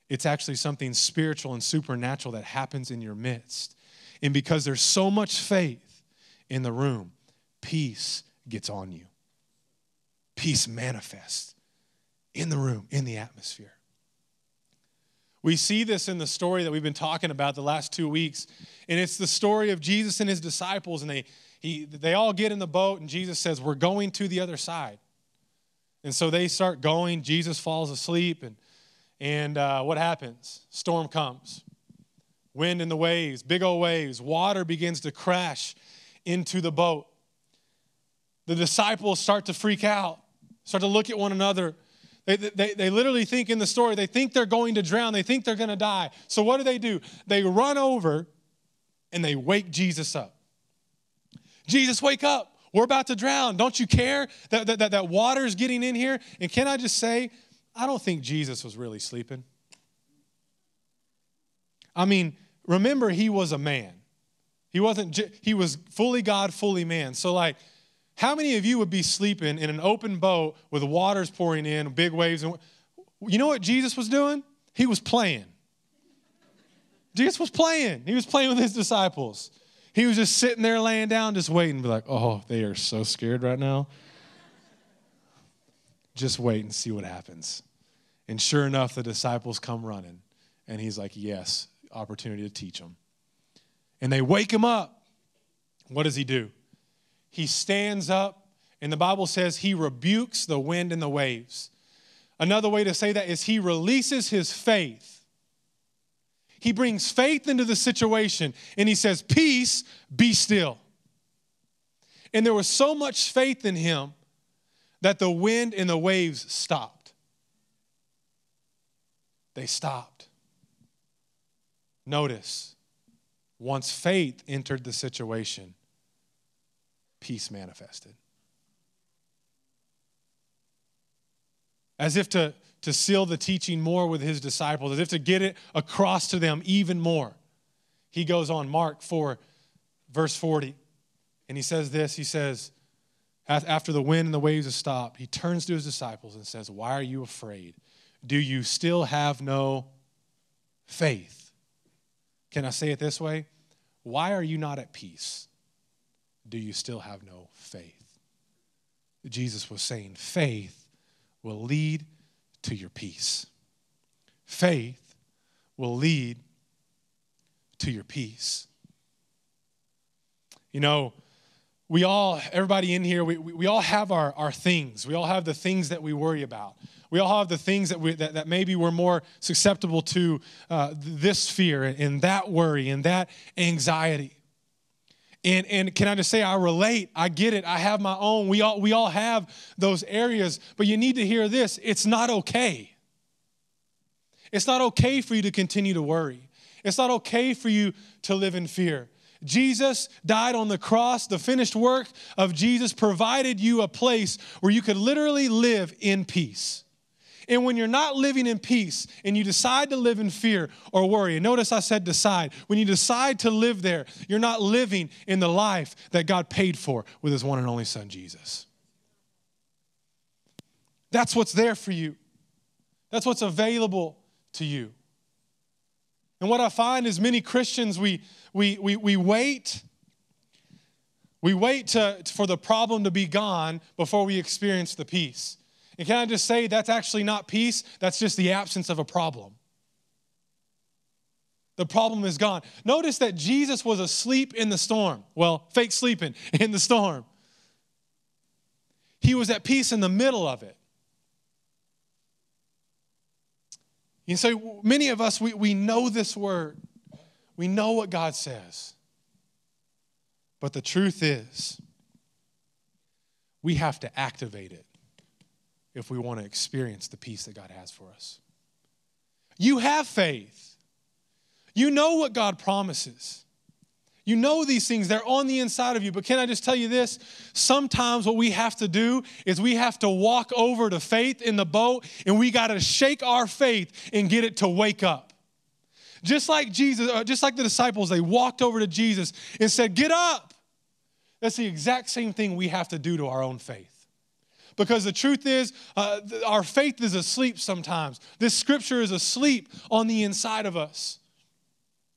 it's 0.10 0.26
actually 0.26 0.56
something 0.56 0.94
spiritual 0.94 1.54
and 1.54 1.62
supernatural 1.62 2.32
that 2.34 2.46
happens 2.46 2.92
in 2.92 3.02
your 3.02 3.16
midst. 3.16 3.76
And 4.22 4.34
because 4.34 4.64
there's 4.64 4.82
so 4.82 5.12
much 5.12 5.40
faith 5.40 6.02
in 6.50 6.64
the 6.64 6.72
room, 6.72 7.12
peace 7.62 8.24
gets 8.48 8.70
on 8.70 8.92
you. 8.92 9.06
Peace 10.36 10.68
manifests 10.68 11.56
in 12.34 12.50
the 12.50 12.58
room, 12.58 12.88
in 12.90 13.04
the 13.04 13.18
atmosphere. 13.18 13.74
We 15.48 15.56
see 15.56 15.86
this 15.86 16.10
in 16.10 16.18
the 16.18 16.28
story 16.28 16.66
that 16.66 16.72
we've 16.74 16.84
been 16.84 16.92
talking 16.92 17.32
about 17.32 17.56
the 17.56 17.62
last 17.62 17.94
two 17.94 18.10
weeks, 18.10 18.48
and 18.90 19.00
it's 19.00 19.18
the 19.18 19.26
story 19.26 19.70
of 19.70 19.80
Jesus 19.80 20.20
and 20.20 20.30
his 20.30 20.42
disciples, 20.42 21.02
and 21.02 21.10
they 21.10 21.24
he, 21.62 21.86
they 21.86 22.16
all 22.16 22.34
get 22.34 22.52
in 22.52 22.60
the 22.60 22.68
boat, 22.68 23.00
and 23.00 23.08
Jesus 23.08 23.40
says, 23.40 23.62
We're 23.62 23.76
going 23.76 24.12
to 24.12 24.28
the 24.28 24.42
other 24.42 24.58
side. 24.58 25.00
And 26.04 26.14
so 26.14 26.30
they 26.30 26.50
start 26.50 26.82
going. 26.82 27.22
Jesus 27.22 27.62
falls 27.62 27.92
asleep, 27.92 28.44
and, 28.44 28.58
and 29.22 29.58
uh, 29.58 29.84
what 29.84 29.98
happens? 29.98 30.66
Storm 30.70 31.08
comes. 31.08 31.64
Wind 32.54 32.82
in 32.82 32.90
the 32.90 32.98
waves, 32.98 33.42
big 33.42 33.64
old 33.64 33.80
waves. 33.80 34.22
Water 34.22 34.66
begins 34.66 35.00
to 35.00 35.14
crash 35.14 35.76
into 36.26 36.60
the 36.60 36.74
boat. 36.74 37.08
The 38.48 38.56
disciples 38.56 39.22
start 39.22 39.46
to 39.46 39.54
freak 39.54 39.86
out, 39.86 40.20
start 40.66 40.82
to 40.82 40.88
look 40.88 41.10
at 41.10 41.18
one 41.18 41.32
another. 41.32 41.74
They, 42.28 42.36
they, 42.36 42.74
they 42.74 42.90
literally 42.90 43.24
think 43.24 43.50
in 43.50 43.58
the 43.58 43.66
story, 43.66 43.96
they 43.96 44.06
think 44.06 44.34
they're 44.34 44.46
going 44.46 44.76
to 44.76 44.84
drown, 44.84 45.14
they 45.14 45.24
think 45.24 45.46
they're 45.46 45.56
going 45.56 45.70
to 45.70 45.78
die. 45.78 46.12
So 46.28 46.44
what 46.44 46.58
do 46.58 46.64
they 46.64 46.78
do? 46.78 47.00
They 47.26 47.42
run 47.42 47.78
over 47.78 48.28
and 49.14 49.24
they 49.24 49.36
wake 49.36 49.72
Jesus 49.72 50.14
up. 50.16 50.36
Jesus, 51.68 52.02
wake 52.02 52.26
up. 52.26 52.54
We're 52.74 52.84
about 52.84 53.08
to 53.08 53.16
drown. 53.16 53.56
Don't 53.56 53.80
you 53.80 53.88
care 53.88 54.28
that, 54.50 54.68
that, 54.68 54.80
that, 54.80 54.92
that 54.92 55.08
water 55.08 55.46
is 55.46 55.56
getting 55.56 55.84
in 55.84 55.96
here? 55.96 56.20
And 56.42 56.52
can 56.52 56.68
I 56.68 56.76
just 56.76 56.98
say, 56.98 57.32
I 57.74 57.86
don't 57.86 58.02
think 58.02 58.22
Jesus 58.22 58.64
was 58.64 58.76
really 58.76 59.00
sleeping. 59.00 59.46
I 61.96 62.04
mean, 62.06 62.36
remember, 62.68 63.10
he 63.10 63.30
was 63.30 63.54
a 63.54 63.58
man. 63.58 63.94
He 64.70 64.82
wasn't, 64.82 65.20
he 65.42 65.54
was 65.54 65.78
fully 65.92 66.22
God, 66.22 66.54
fully 66.54 66.84
man. 66.84 67.14
So, 67.14 67.34
like, 67.34 67.56
how 68.18 68.34
many 68.34 68.58
of 68.58 68.66
you 68.66 68.80
would 68.80 68.90
be 68.90 69.04
sleeping 69.04 69.60
in 69.60 69.70
an 69.70 69.80
open 69.80 70.18
boat 70.18 70.58
with 70.72 70.84
waters 70.84 71.30
pouring 71.30 71.68
in, 71.68 71.90
big 71.90 72.12
waves? 72.12 72.42
And 72.42 72.58
you 73.22 73.38
know 73.38 73.46
what 73.46 73.62
Jesus 73.62 73.96
was 73.96 74.10
doing? 74.10 74.44
He 74.74 74.88
was 74.88 75.00
playing. 75.00 75.46
Jesus 77.16 77.40
was 77.40 77.52
playing. 77.52 78.04
He 78.08 78.16
was 78.16 78.26
playing 78.26 78.50
with 78.50 78.58
his 78.58 78.74
disciples. 78.74 79.52
He 79.94 80.08
was 80.08 80.16
just 80.16 80.38
sitting 80.38 80.64
there 80.64 80.80
laying 80.80 81.10
down, 81.10 81.36
just 81.36 81.50
waiting, 81.50 81.82
be 81.84 81.88
like, 81.88 82.06
oh, 82.10 82.42
they 82.48 82.64
are 82.64 82.76
so 82.76 83.04
scared 83.04 83.44
right 83.44 83.58
now. 83.58 83.88
just 86.16 86.40
wait 86.40 86.64
and 86.64 86.74
see 86.74 86.92
what 86.92 87.04
happens. 87.04 87.62
And 88.28 88.42
sure 88.42 88.66
enough, 88.66 88.96
the 88.96 89.04
disciples 89.04 89.60
come 89.60 89.86
running. 89.86 90.22
And 90.68 90.82
he's 90.82 90.98
like, 90.98 91.12
yes, 91.14 91.68
opportunity 91.92 92.42
to 92.44 92.50
teach 92.50 92.80
them. 92.80 92.96
And 94.02 94.12
they 94.12 94.22
wake 94.22 94.52
him 94.52 94.66
up. 94.66 95.04
What 95.90 96.04
does 96.04 96.16
he 96.16 96.24
do? 96.24 96.50
He 97.30 97.48
stands 97.48 98.10
up, 98.10 98.48
and 98.82 98.92
the 98.92 98.98
Bible 98.98 99.28
says 99.28 99.58
he 99.58 99.74
rebukes 99.74 100.46
the 100.46 100.60
wind 100.60 100.92
and 100.92 101.02
the 101.02 101.10
waves. 101.10 101.70
Another 102.40 102.70
way 102.70 102.84
to 102.84 102.94
say 102.94 103.12
that 103.12 103.28
is 103.28 103.44
he 103.44 103.60
releases 103.60 104.30
his 104.30 104.54
faith 104.54 105.18
he 106.60 106.72
brings 106.72 107.12
faith 107.12 107.48
into 107.48 107.66
the 107.66 107.76
situation 107.76 108.54
and 108.78 108.90
he 108.90 108.96
says, 108.96 109.22
Peace, 109.22 109.84
be 110.14 110.34
still. 110.34 110.80
And 112.34 112.46
there 112.46 112.54
was 112.54 112.68
so 112.68 112.96
much 112.96 113.32
faith 113.32 113.66
in 113.66 113.76
him 113.76 114.14
that 115.02 115.20
the 115.20 115.32
wind 115.32 115.74
and 115.74 115.90
the 115.90 115.98
waves 115.98 116.52
stopped. 116.52 117.14
They 119.54 119.66
stopped. 119.66 120.28
Notice, 122.06 122.76
once 123.60 123.92
faith 123.92 124.44
entered 124.48 124.84
the 124.84 124.94
situation, 124.94 125.74
peace 127.20 127.52
manifested. 127.52 128.14
As 132.00 132.16
if 132.16 132.30
to 132.30 132.54
to 132.82 132.94
seal 132.94 133.26
the 133.26 133.38
teaching 133.38 133.82
more 133.82 134.08
with 134.08 134.22
his 134.22 134.40
disciples, 134.40 134.94
as 134.94 135.00
if 135.00 135.10
to 135.10 135.20
get 135.20 135.42
it 135.42 135.58
across 135.74 136.30
to 136.30 136.40
them 136.40 136.62
even 136.64 137.00
more. 137.00 137.36
He 138.12 138.24
goes 138.24 138.50
on, 138.50 138.70
Mark 138.70 139.02
4, 139.02 139.38
verse 140.12 140.36
40, 140.36 140.76
and 141.50 141.58
he 141.58 141.62
says 141.62 141.92
this 141.92 142.16
He 142.16 142.24
says, 142.24 142.72
after 143.48 143.94
the 143.94 144.02
wind 144.02 144.28
and 144.28 144.34
the 144.34 144.40
waves 144.40 144.66
have 144.66 144.74
stopped, 144.74 145.18
he 145.18 145.28
turns 145.28 145.66
to 145.66 145.74
his 145.74 145.86
disciples 145.86 146.36
and 146.36 146.46
says, 146.46 146.70
Why 146.70 146.92
are 146.92 147.02
you 147.02 147.24
afraid? 147.24 147.76
Do 148.26 148.38
you 148.38 148.64
still 148.64 149.06
have 149.06 149.42
no 149.42 149.88
faith? 150.86 151.52
Can 152.52 152.66
I 152.66 152.72
say 152.72 152.92
it 152.92 153.00
this 153.00 153.22
way? 153.22 153.48
Why 154.04 154.34
are 154.34 154.44
you 154.44 154.58
not 154.58 154.80
at 154.80 154.94
peace? 154.94 155.48
Do 156.48 156.58
you 156.58 156.74
still 156.74 157.00
have 157.00 157.24
no 157.24 157.50
faith? 157.54 158.20
Jesus 159.26 159.70
was 159.70 159.82
saying, 159.82 160.16
Faith 160.16 160.88
will 161.44 161.64
lead 161.64 162.06
to 162.64 162.76
your 162.76 162.90
peace. 162.90 163.48
Faith 164.46 165.16
will 165.76 165.96
lead 165.96 166.38
to 167.80 167.92
your 167.92 168.04
peace. 168.04 168.68
You 170.72 170.80
know, 170.80 171.14
we 171.90 172.04
all, 172.04 172.42
everybody 172.52 172.94
in 172.94 173.04
here, 173.04 173.24
we, 173.24 173.38
we 173.38 173.66
all 173.66 173.82
have 173.82 174.12
our, 174.12 174.34
our 174.36 174.52
things. 174.52 175.08
We 175.08 175.14
all 175.14 175.26
have 175.26 175.46
the 175.46 175.54
things 175.54 175.90
that 175.90 176.04
we 176.04 176.14
worry 176.14 176.44
about. 176.44 176.76
We 177.10 177.20
all 177.20 177.40
have 177.40 177.48
the 177.48 177.58
things 177.58 177.90
that, 177.90 178.00
we, 178.02 178.14
that, 178.16 178.34
that 178.34 178.48
maybe 178.48 178.76
we're 178.76 178.92
more 178.92 179.24
susceptible 179.40 180.02
to 180.04 180.42
uh, 180.70 180.94
this 180.98 181.50
fear 181.50 181.84
and 181.84 182.22
that 182.22 182.52
worry 182.52 182.90
and 182.90 183.06
that 183.06 183.30
anxiety. 183.58 184.37
And, 185.44 185.66
and 185.68 185.96
can 185.96 186.08
I 186.08 186.16
just 186.16 186.30
say, 186.30 186.42
I 186.42 186.56
relate, 186.56 187.10
I 187.16 187.30
get 187.30 187.54
it, 187.54 187.64
I 187.64 187.78
have 187.78 188.02
my 188.02 188.18
own. 188.18 188.48
We 188.48 188.62
all, 188.62 188.82
we 188.82 188.92
all 188.92 189.10
have 189.10 189.50
those 189.78 190.04
areas, 190.04 190.60
but 190.76 190.88
you 190.88 190.98
need 190.98 191.16
to 191.16 191.26
hear 191.26 191.48
this 191.48 191.80
it's 191.84 192.06
not 192.06 192.30
okay. 192.30 192.96
It's 194.52 194.68
not 194.68 194.82
okay 194.82 195.22
for 195.22 195.36
you 195.36 195.42
to 195.44 195.52
continue 195.52 195.94
to 195.94 196.02
worry. 196.02 196.50
It's 196.84 196.98
not 196.98 197.10
okay 197.12 197.54
for 197.54 197.70
you 197.70 197.94
to 198.24 198.36
live 198.36 198.56
in 198.56 198.68
fear. 198.68 199.10
Jesus 199.44 200.10
died 200.26 200.56
on 200.56 200.68
the 200.68 200.78
cross. 200.78 201.28
The 201.28 201.38
finished 201.38 201.76
work 201.76 202.08
of 202.38 202.54
Jesus 202.54 202.94
provided 202.94 203.60
you 203.60 203.82
a 203.82 203.88
place 203.88 204.38
where 204.62 204.72
you 204.72 204.82
could 204.82 204.98
literally 204.98 205.50
live 205.50 205.94
in 206.00 206.26
peace. 206.26 206.84
And 207.48 207.64
when 207.64 207.78
you're 207.78 207.88
not 207.88 208.16
living 208.16 208.46
in 208.46 208.60
peace 208.60 209.08
and 209.24 209.38
you 209.38 209.44
decide 209.44 209.90
to 209.92 209.98
live 209.98 210.20
in 210.20 210.30
fear 210.30 210.70
or 210.92 211.10
worry, 211.10 211.38
and 211.38 211.44
notice 211.44 211.72
I 211.72 211.80
said 211.80 212.04
decide, 212.04 212.52
when 212.68 212.78
you 212.78 212.86
decide 212.86 213.40
to 213.40 213.50
live 213.50 213.82
there, 213.82 214.06
you're 214.28 214.40
not 214.40 214.62
living 214.62 215.10
in 215.28 215.40
the 215.40 215.48
life 215.48 215.96
that 216.12 216.28
God 216.28 216.50
paid 216.50 216.78
for 216.78 217.06
with 217.22 217.32
his 217.32 217.44
one 217.44 217.60
and 217.60 217.68
only 217.68 217.86
son, 217.86 218.10
Jesus. 218.10 218.66
That's 221.12 221.36
what's 221.36 221.54
there 221.54 221.76
for 221.76 221.92
you, 221.92 222.16
that's 223.12 223.26
what's 223.26 223.42
available 223.42 224.18
to 224.54 224.66
you. 224.66 224.92
And 226.40 226.50
what 226.50 226.62
I 226.62 226.70
find 226.70 227.08
is 227.08 227.20
many 227.20 227.42
Christians, 227.42 227.98
we, 227.98 228.22
we, 228.54 228.78
we, 228.80 228.96
we 228.96 229.18
wait. 229.18 229.82
We 231.42 231.54
wait 231.54 231.88
to, 231.88 232.22
for 232.34 232.46
the 232.46 232.58
problem 232.58 233.04
to 233.06 233.12
be 233.12 233.26
gone 233.26 233.80
before 233.96 234.26
we 234.26 234.38
experience 234.38 234.96
the 234.96 235.06
peace. 235.06 235.57
And 235.98 236.08
can 236.08 236.18
I 236.18 236.26
just 236.26 236.46
say 236.46 236.68
that's 236.68 236.90
actually 236.90 237.24
not 237.24 237.48
peace, 237.48 237.84
that's 238.00 238.20
just 238.20 238.38
the 238.38 238.52
absence 238.52 238.90
of 238.90 239.00
a 239.00 239.06
problem. 239.06 239.54
The 241.78 241.86
problem 241.86 242.26
is 242.26 242.38
gone. 242.38 242.64
Notice 242.86 243.20
that 243.20 243.36
Jesus 243.36 243.86
was 243.86 244.00
asleep 244.00 244.56
in 244.56 244.70
the 244.70 244.78
storm. 244.78 245.24
Well, 245.36 245.68
fake 245.74 245.92
sleeping 245.92 246.34
in 246.60 246.72
the 246.72 246.80
storm. 246.80 247.24
He 249.22 249.36
was 249.36 249.50
at 249.50 249.64
peace 249.64 249.92
in 249.92 250.00
the 250.00 250.10
middle 250.10 250.48
of 250.48 250.64
it. 250.64 250.76
And 254.28 254.38
so 254.38 254.82
many 254.84 255.10
of 255.10 255.22
us, 255.22 255.40
we, 255.40 255.54
we 255.54 255.74
know 255.74 256.10
this 256.10 256.36
word. 256.36 256.78
We 257.56 257.68
know 257.68 257.92
what 257.92 258.10
God 258.10 258.36
says. 258.36 258.94
But 260.60 260.74
the 260.74 260.82
truth 260.82 261.24
is, 261.24 261.80
we 263.62 263.76
have 263.76 264.00
to 264.02 264.20
activate 264.20 264.72
it 264.72 264.87
if 265.98 266.10
we 266.12 266.18
want 266.18 266.40
to 266.40 266.46
experience 266.46 267.08
the 267.08 267.18
peace 267.18 267.46
that 267.46 267.56
God 267.56 267.72
has 267.72 267.92
for 267.92 268.10
us. 268.16 268.40
You 269.58 269.80
have 269.80 270.08
faith. 270.08 270.76
You 271.74 271.92
know 271.92 272.16
what 272.16 272.34
God 272.34 272.60
promises. 272.60 273.44
You 274.24 274.36
know 274.36 274.66
these 274.66 274.88
things, 274.88 275.08
they're 275.08 275.26
on 275.26 275.48
the 275.48 275.60
inside 275.60 275.96
of 275.96 276.04
you. 276.04 276.12
But 276.12 276.26
can 276.26 276.38
I 276.38 276.46
just 276.46 276.64
tell 276.64 276.76
you 276.76 276.90
this? 276.90 277.18
Sometimes 277.54 278.26
what 278.26 278.36
we 278.36 278.52
have 278.52 278.76
to 278.78 278.88
do 278.88 279.24
is 279.46 279.62
we 279.62 279.76
have 279.76 279.98
to 280.00 280.10
walk 280.10 280.52
over 280.56 280.90
to 280.90 281.00
faith 281.00 281.42
in 281.42 281.56
the 281.56 281.66
boat 281.66 282.06
and 282.26 282.38
we 282.38 282.52
got 282.52 282.68
to 282.68 282.80
shake 282.80 283.24
our 283.24 283.48
faith 283.48 284.10
and 284.12 284.30
get 284.30 284.44
it 284.44 284.58
to 284.58 284.68
wake 284.68 285.02
up. 285.02 285.34
Just 286.24 286.50
like 286.50 286.72
Jesus, 286.72 287.10
uh, 287.10 287.24
just 287.24 287.42
like 287.42 287.56
the 287.56 287.64
disciples, 287.64 288.10
they 288.10 288.20
walked 288.20 288.62
over 288.62 288.80
to 288.80 288.88
Jesus 288.88 289.34
and 289.60 289.72
said, 289.72 289.96
Get 289.96 290.12
up. 290.12 290.54
That's 291.40 291.56
the 291.56 291.66
exact 291.66 292.10
same 292.10 292.34
thing 292.34 292.56
we 292.56 292.68
have 292.68 292.90
to 292.90 293.00
do 293.00 293.18
to 293.18 293.28
our 293.28 293.44
own 293.44 293.60
faith. 293.60 293.97
Because 294.78 295.04
the 295.04 295.12
truth 295.12 295.46
is, 295.46 295.74
uh, 295.98 296.22
our 296.46 296.64
faith 296.64 297.02
is 297.02 297.16
asleep 297.16 297.60
sometimes. 297.60 298.22
This 298.40 298.54
scripture 298.54 299.02
is 299.02 299.12
asleep 299.12 299.70
on 299.92 300.08
the 300.08 300.24
inside 300.24 300.66
of 300.66 300.78
us. 300.78 301.20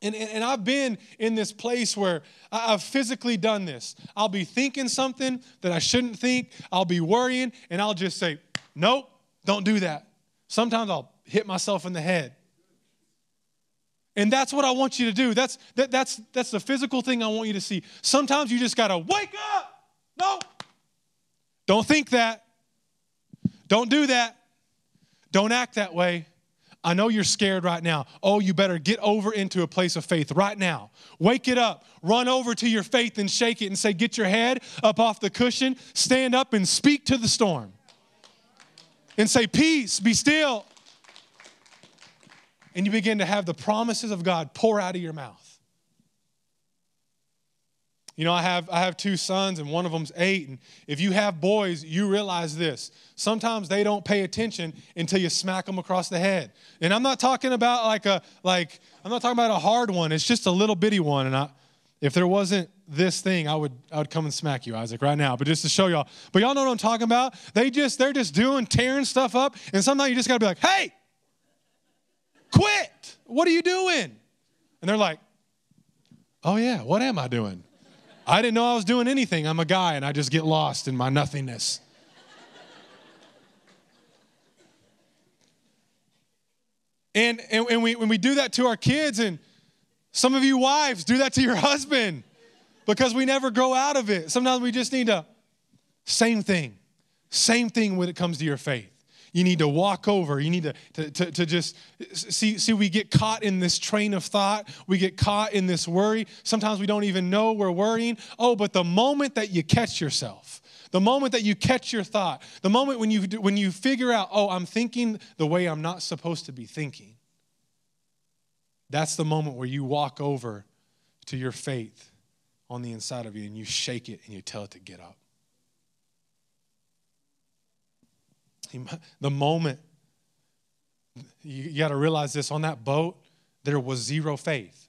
And, 0.02 0.14
and, 0.14 0.30
and, 0.30 0.44
I've 0.44 0.64
been 0.64 0.96
in 1.18 1.34
this 1.34 1.52
place 1.52 1.94
where 1.94 2.22
I've 2.50 2.82
physically 2.82 3.36
done 3.36 3.66
this. 3.66 3.96
I'll 4.16 4.30
be 4.30 4.44
thinking 4.44 4.88
something 4.88 5.42
that 5.60 5.72
I 5.72 5.78
shouldn't 5.78 6.18
think, 6.18 6.52
I'll 6.72 6.86
be 6.86 7.00
worrying, 7.00 7.52
and 7.68 7.82
I'll 7.82 7.92
just 7.92 8.16
say, 8.16 8.38
Nope, 8.74 9.10
don't 9.44 9.64
do 9.64 9.80
that. 9.80 10.06
Sometimes 10.48 10.90
I'll 10.90 11.12
hit 11.24 11.46
myself 11.46 11.84
in 11.84 11.92
the 11.92 12.00
head. 12.00 12.34
And 14.16 14.32
that's 14.32 14.52
what 14.52 14.64
I 14.64 14.70
want 14.70 14.98
you 14.98 15.06
to 15.06 15.12
do. 15.12 15.34
That's, 15.34 15.58
that, 15.74 15.90
that's, 15.90 16.20
that's 16.32 16.50
the 16.50 16.60
physical 16.60 17.02
thing 17.02 17.22
I 17.22 17.28
want 17.28 17.46
you 17.46 17.52
to 17.54 17.60
see. 17.60 17.82
Sometimes 18.02 18.50
you 18.50 18.58
just 18.58 18.76
got 18.76 18.88
to 18.88 18.98
wake 18.98 19.34
up. 19.54 19.84
No, 20.18 20.38
don't 21.66 21.86
think 21.86 22.10
that. 22.10 22.44
Don't 23.70 23.88
do 23.88 24.08
that. 24.08 24.36
Don't 25.30 25.52
act 25.52 25.76
that 25.76 25.94
way. 25.94 26.26
I 26.82 26.94
know 26.94 27.08
you're 27.08 27.24
scared 27.24 27.62
right 27.62 27.82
now. 27.82 28.06
Oh, 28.20 28.40
you 28.40 28.52
better 28.52 28.78
get 28.78 28.98
over 28.98 29.32
into 29.32 29.62
a 29.62 29.68
place 29.68 29.94
of 29.94 30.04
faith 30.04 30.32
right 30.32 30.58
now. 30.58 30.90
Wake 31.20 31.46
it 31.46 31.56
up. 31.56 31.84
Run 32.02 32.26
over 32.26 32.54
to 32.54 32.68
your 32.68 32.82
faith 32.82 33.18
and 33.18 33.30
shake 33.30 33.62
it 33.62 33.66
and 33.66 33.78
say, 33.78 33.92
Get 33.92 34.18
your 34.18 34.26
head 34.26 34.62
up 34.82 34.98
off 34.98 35.20
the 35.20 35.30
cushion. 35.30 35.76
Stand 35.94 36.34
up 36.34 36.52
and 36.52 36.66
speak 36.66 37.06
to 37.06 37.16
the 37.16 37.28
storm. 37.28 37.72
And 39.16 39.30
say, 39.30 39.46
Peace, 39.46 40.00
be 40.00 40.14
still. 40.14 40.66
And 42.74 42.86
you 42.86 42.90
begin 42.90 43.18
to 43.18 43.26
have 43.26 43.46
the 43.46 43.54
promises 43.54 44.10
of 44.10 44.24
God 44.24 44.52
pour 44.52 44.80
out 44.80 44.96
of 44.96 45.02
your 45.02 45.12
mouth. 45.12 45.39
You 48.20 48.26
know, 48.26 48.34
I 48.34 48.42
have 48.42 48.68
I 48.68 48.80
have 48.80 48.98
two 48.98 49.16
sons 49.16 49.60
and 49.60 49.70
one 49.70 49.86
of 49.86 49.92
them's 49.92 50.12
8 50.14 50.48
and 50.48 50.58
if 50.86 51.00
you 51.00 51.12
have 51.12 51.40
boys, 51.40 51.82
you 51.82 52.06
realize 52.06 52.54
this. 52.54 52.90
Sometimes 53.14 53.66
they 53.66 53.82
don't 53.82 54.04
pay 54.04 54.24
attention 54.24 54.74
until 54.94 55.18
you 55.18 55.30
smack 55.30 55.64
them 55.64 55.78
across 55.78 56.10
the 56.10 56.18
head. 56.18 56.52
And 56.82 56.92
I'm 56.92 57.02
not 57.02 57.18
talking 57.18 57.54
about 57.54 57.86
like 57.86 58.04
a 58.04 58.20
like 58.42 58.80
I'm 59.02 59.10
not 59.10 59.22
talking 59.22 59.38
about 59.38 59.50
a 59.50 59.58
hard 59.58 59.90
one. 59.90 60.12
It's 60.12 60.26
just 60.26 60.44
a 60.44 60.50
little 60.50 60.76
bitty 60.76 61.00
one 61.00 61.28
and 61.28 61.34
I 61.34 61.48
if 62.02 62.12
there 62.12 62.26
wasn't 62.26 62.68
this 62.86 63.22
thing, 63.22 63.48
I 63.48 63.56
would 63.56 63.72
I 63.90 63.96
would 63.96 64.10
come 64.10 64.26
and 64.26 64.34
smack 64.34 64.66
you, 64.66 64.76
Isaac, 64.76 65.00
right 65.00 65.16
now. 65.16 65.34
But 65.34 65.46
just 65.46 65.62
to 65.62 65.70
show 65.70 65.86
y'all. 65.86 66.06
But 66.30 66.42
y'all 66.42 66.52
know 66.52 66.64
what 66.64 66.72
I'm 66.72 66.76
talking 66.76 67.04
about? 67.04 67.34
They 67.54 67.70
just 67.70 67.98
they're 67.98 68.12
just 68.12 68.34
doing 68.34 68.66
tearing 68.66 69.06
stuff 69.06 69.34
up 69.34 69.56
and 69.72 69.82
sometimes 69.82 70.10
you 70.10 70.16
just 70.16 70.28
got 70.28 70.34
to 70.34 70.40
be 70.40 70.46
like, 70.46 70.58
"Hey! 70.58 70.92
Quit. 72.52 73.16
What 73.24 73.48
are 73.48 73.52
you 73.52 73.62
doing?" 73.62 74.14
And 74.82 74.88
they're 74.90 74.98
like, 74.98 75.20
"Oh 76.44 76.56
yeah, 76.56 76.82
what 76.82 77.00
am 77.00 77.18
I 77.18 77.26
doing?" 77.26 77.64
I 78.30 78.42
didn't 78.42 78.54
know 78.54 78.64
I 78.64 78.74
was 78.76 78.84
doing 78.84 79.08
anything. 79.08 79.44
I'm 79.44 79.58
a 79.58 79.64
guy 79.64 79.94
and 79.94 80.04
I 80.04 80.12
just 80.12 80.30
get 80.30 80.44
lost 80.44 80.86
in 80.86 80.96
my 80.96 81.08
nothingness. 81.08 81.80
and, 87.12 87.40
and, 87.50 87.66
and 87.68 87.82
we, 87.82 87.96
when 87.96 88.08
we 88.08 88.18
do 88.18 88.36
that 88.36 88.52
to 88.52 88.66
our 88.66 88.76
kids, 88.76 89.18
and 89.18 89.40
some 90.12 90.36
of 90.36 90.44
you 90.44 90.58
wives 90.58 91.02
do 91.02 91.18
that 91.18 91.32
to 91.32 91.42
your 91.42 91.56
husband 91.56 92.22
because 92.86 93.14
we 93.14 93.24
never 93.24 93.50
grow 93.50 93.74
out 93.74 93.96
of 93.96 94.10
it. 94.10 94.30
Sometimes 94.30 94.62
we 94.62 94.70
just 94.70 94.92
need 94.92 95.08
to, 95.08 95.26
same 96.04 96.44
thing, 96.44 96.78
same 97.30 97.68
thing 97.68 97.96
when 97.96 98.08
it 98.08 98.14
comes 98.14 98.38
to 98.38 98.44
your 98.44 98.56
faith. 98.56 98.89
You 99.32 99.44
need 99.44 99.60
to 99.60 99.68
walk 99.68 100.08
over. 100.08 100.40
You 100.40 100.50
need 100.50 100.64
to, 100.64 100.74
to, 100.94 101.10
to, 101.10 101.30
to, 101.32 101.46
just 101.46 101.76
see, 102.12 102.58
see, 102.58 102.72
we 102.72 102.88
get 102.88 103.10
caught 103.10 103.42
in 103.42 103.60
this 103.60 103.78
train 103.78 104.14
of 104.14 104.24
thought. 104.24 104.68
We 104.86 104.98
get 104.98 105.16
caught 105.16 105.52
in 105.52 105.66
this 105.66 105.86
worry. 105.86 106.26
Sometimes 106.42 106.80
we 106.80 106.86
don't 106.86 107.04
even 107.04 107.30
know 107.30 107.52
we're 107.52 107.70
worrying. 107.70 108.18
Oh, 108.38 108.56
but 108.56 108.72
the 108.72 108.84
moment 108.84 109.36
that 109.36 109.50
you 109.50 109.62
catch 109.62 110.00
yourself, 110.00 110.60
the 110.90 111.00
moment 111.00 111.32
that 111.32 111.42
you 111.42 111.54
catch 111.54 111.92
your 111.92 112.02
thought, 112.02 112.42
the 112.62 112.70
moment 112.70 112.98
when 112.98 113.10
you, 113.10 113.22
when 113.40 113.56
you 113.56 113.70
figure 113.70 114.12
out, 114.12 114.28
oh, 114.32 114.50
I'm 114.50 114.66
thinking 114.66 115.20
the 115.36 115.46
way 115.46 115.66
I'm 115.66 115.82
not 115.82 116.02
supposed 116.02 116.46
to 116.46 116.52
be 116.52 116.64
thinking, 116.64 117.16
that's 118.88 119.14
the 119.14 119.24
moment 119.24 119.56
where 119.56 119.68
you 119.68 119.84
walk 119.84 120.20
over 120.20 120.64
to 121.26 121.36
your 121.36 121.52
faith 121.52 122.10
on 122.68 122.82
the 122.82 122.90
inside 122.90 123.26
of 123.26 123.36
you 123.36 123.44
and 123.44 123.56
you 123.56 123.64
shake 123.64 124.08
it 124.08 124.20
and 124.24 124.34
you 124.34 124.42
tell 124.42 124.64
it 124.64 124.72
to 124.72 124.80
get 124.80 124.98
up. 124.98 125.16
The 129.20 129.30
moment, 129.30 129.78
you, 131.42 131.78
got 131.78 131.88
to 131.88 131.96
realize 131.96 132.32
this 132.32 132.50
on 132.50 132.62
that 132.62 132.84
boat, 132.84 133.16
there 133.64 133.80
was 133.80 134.00
zero 134.00 134.36
faith. 134.36 134.88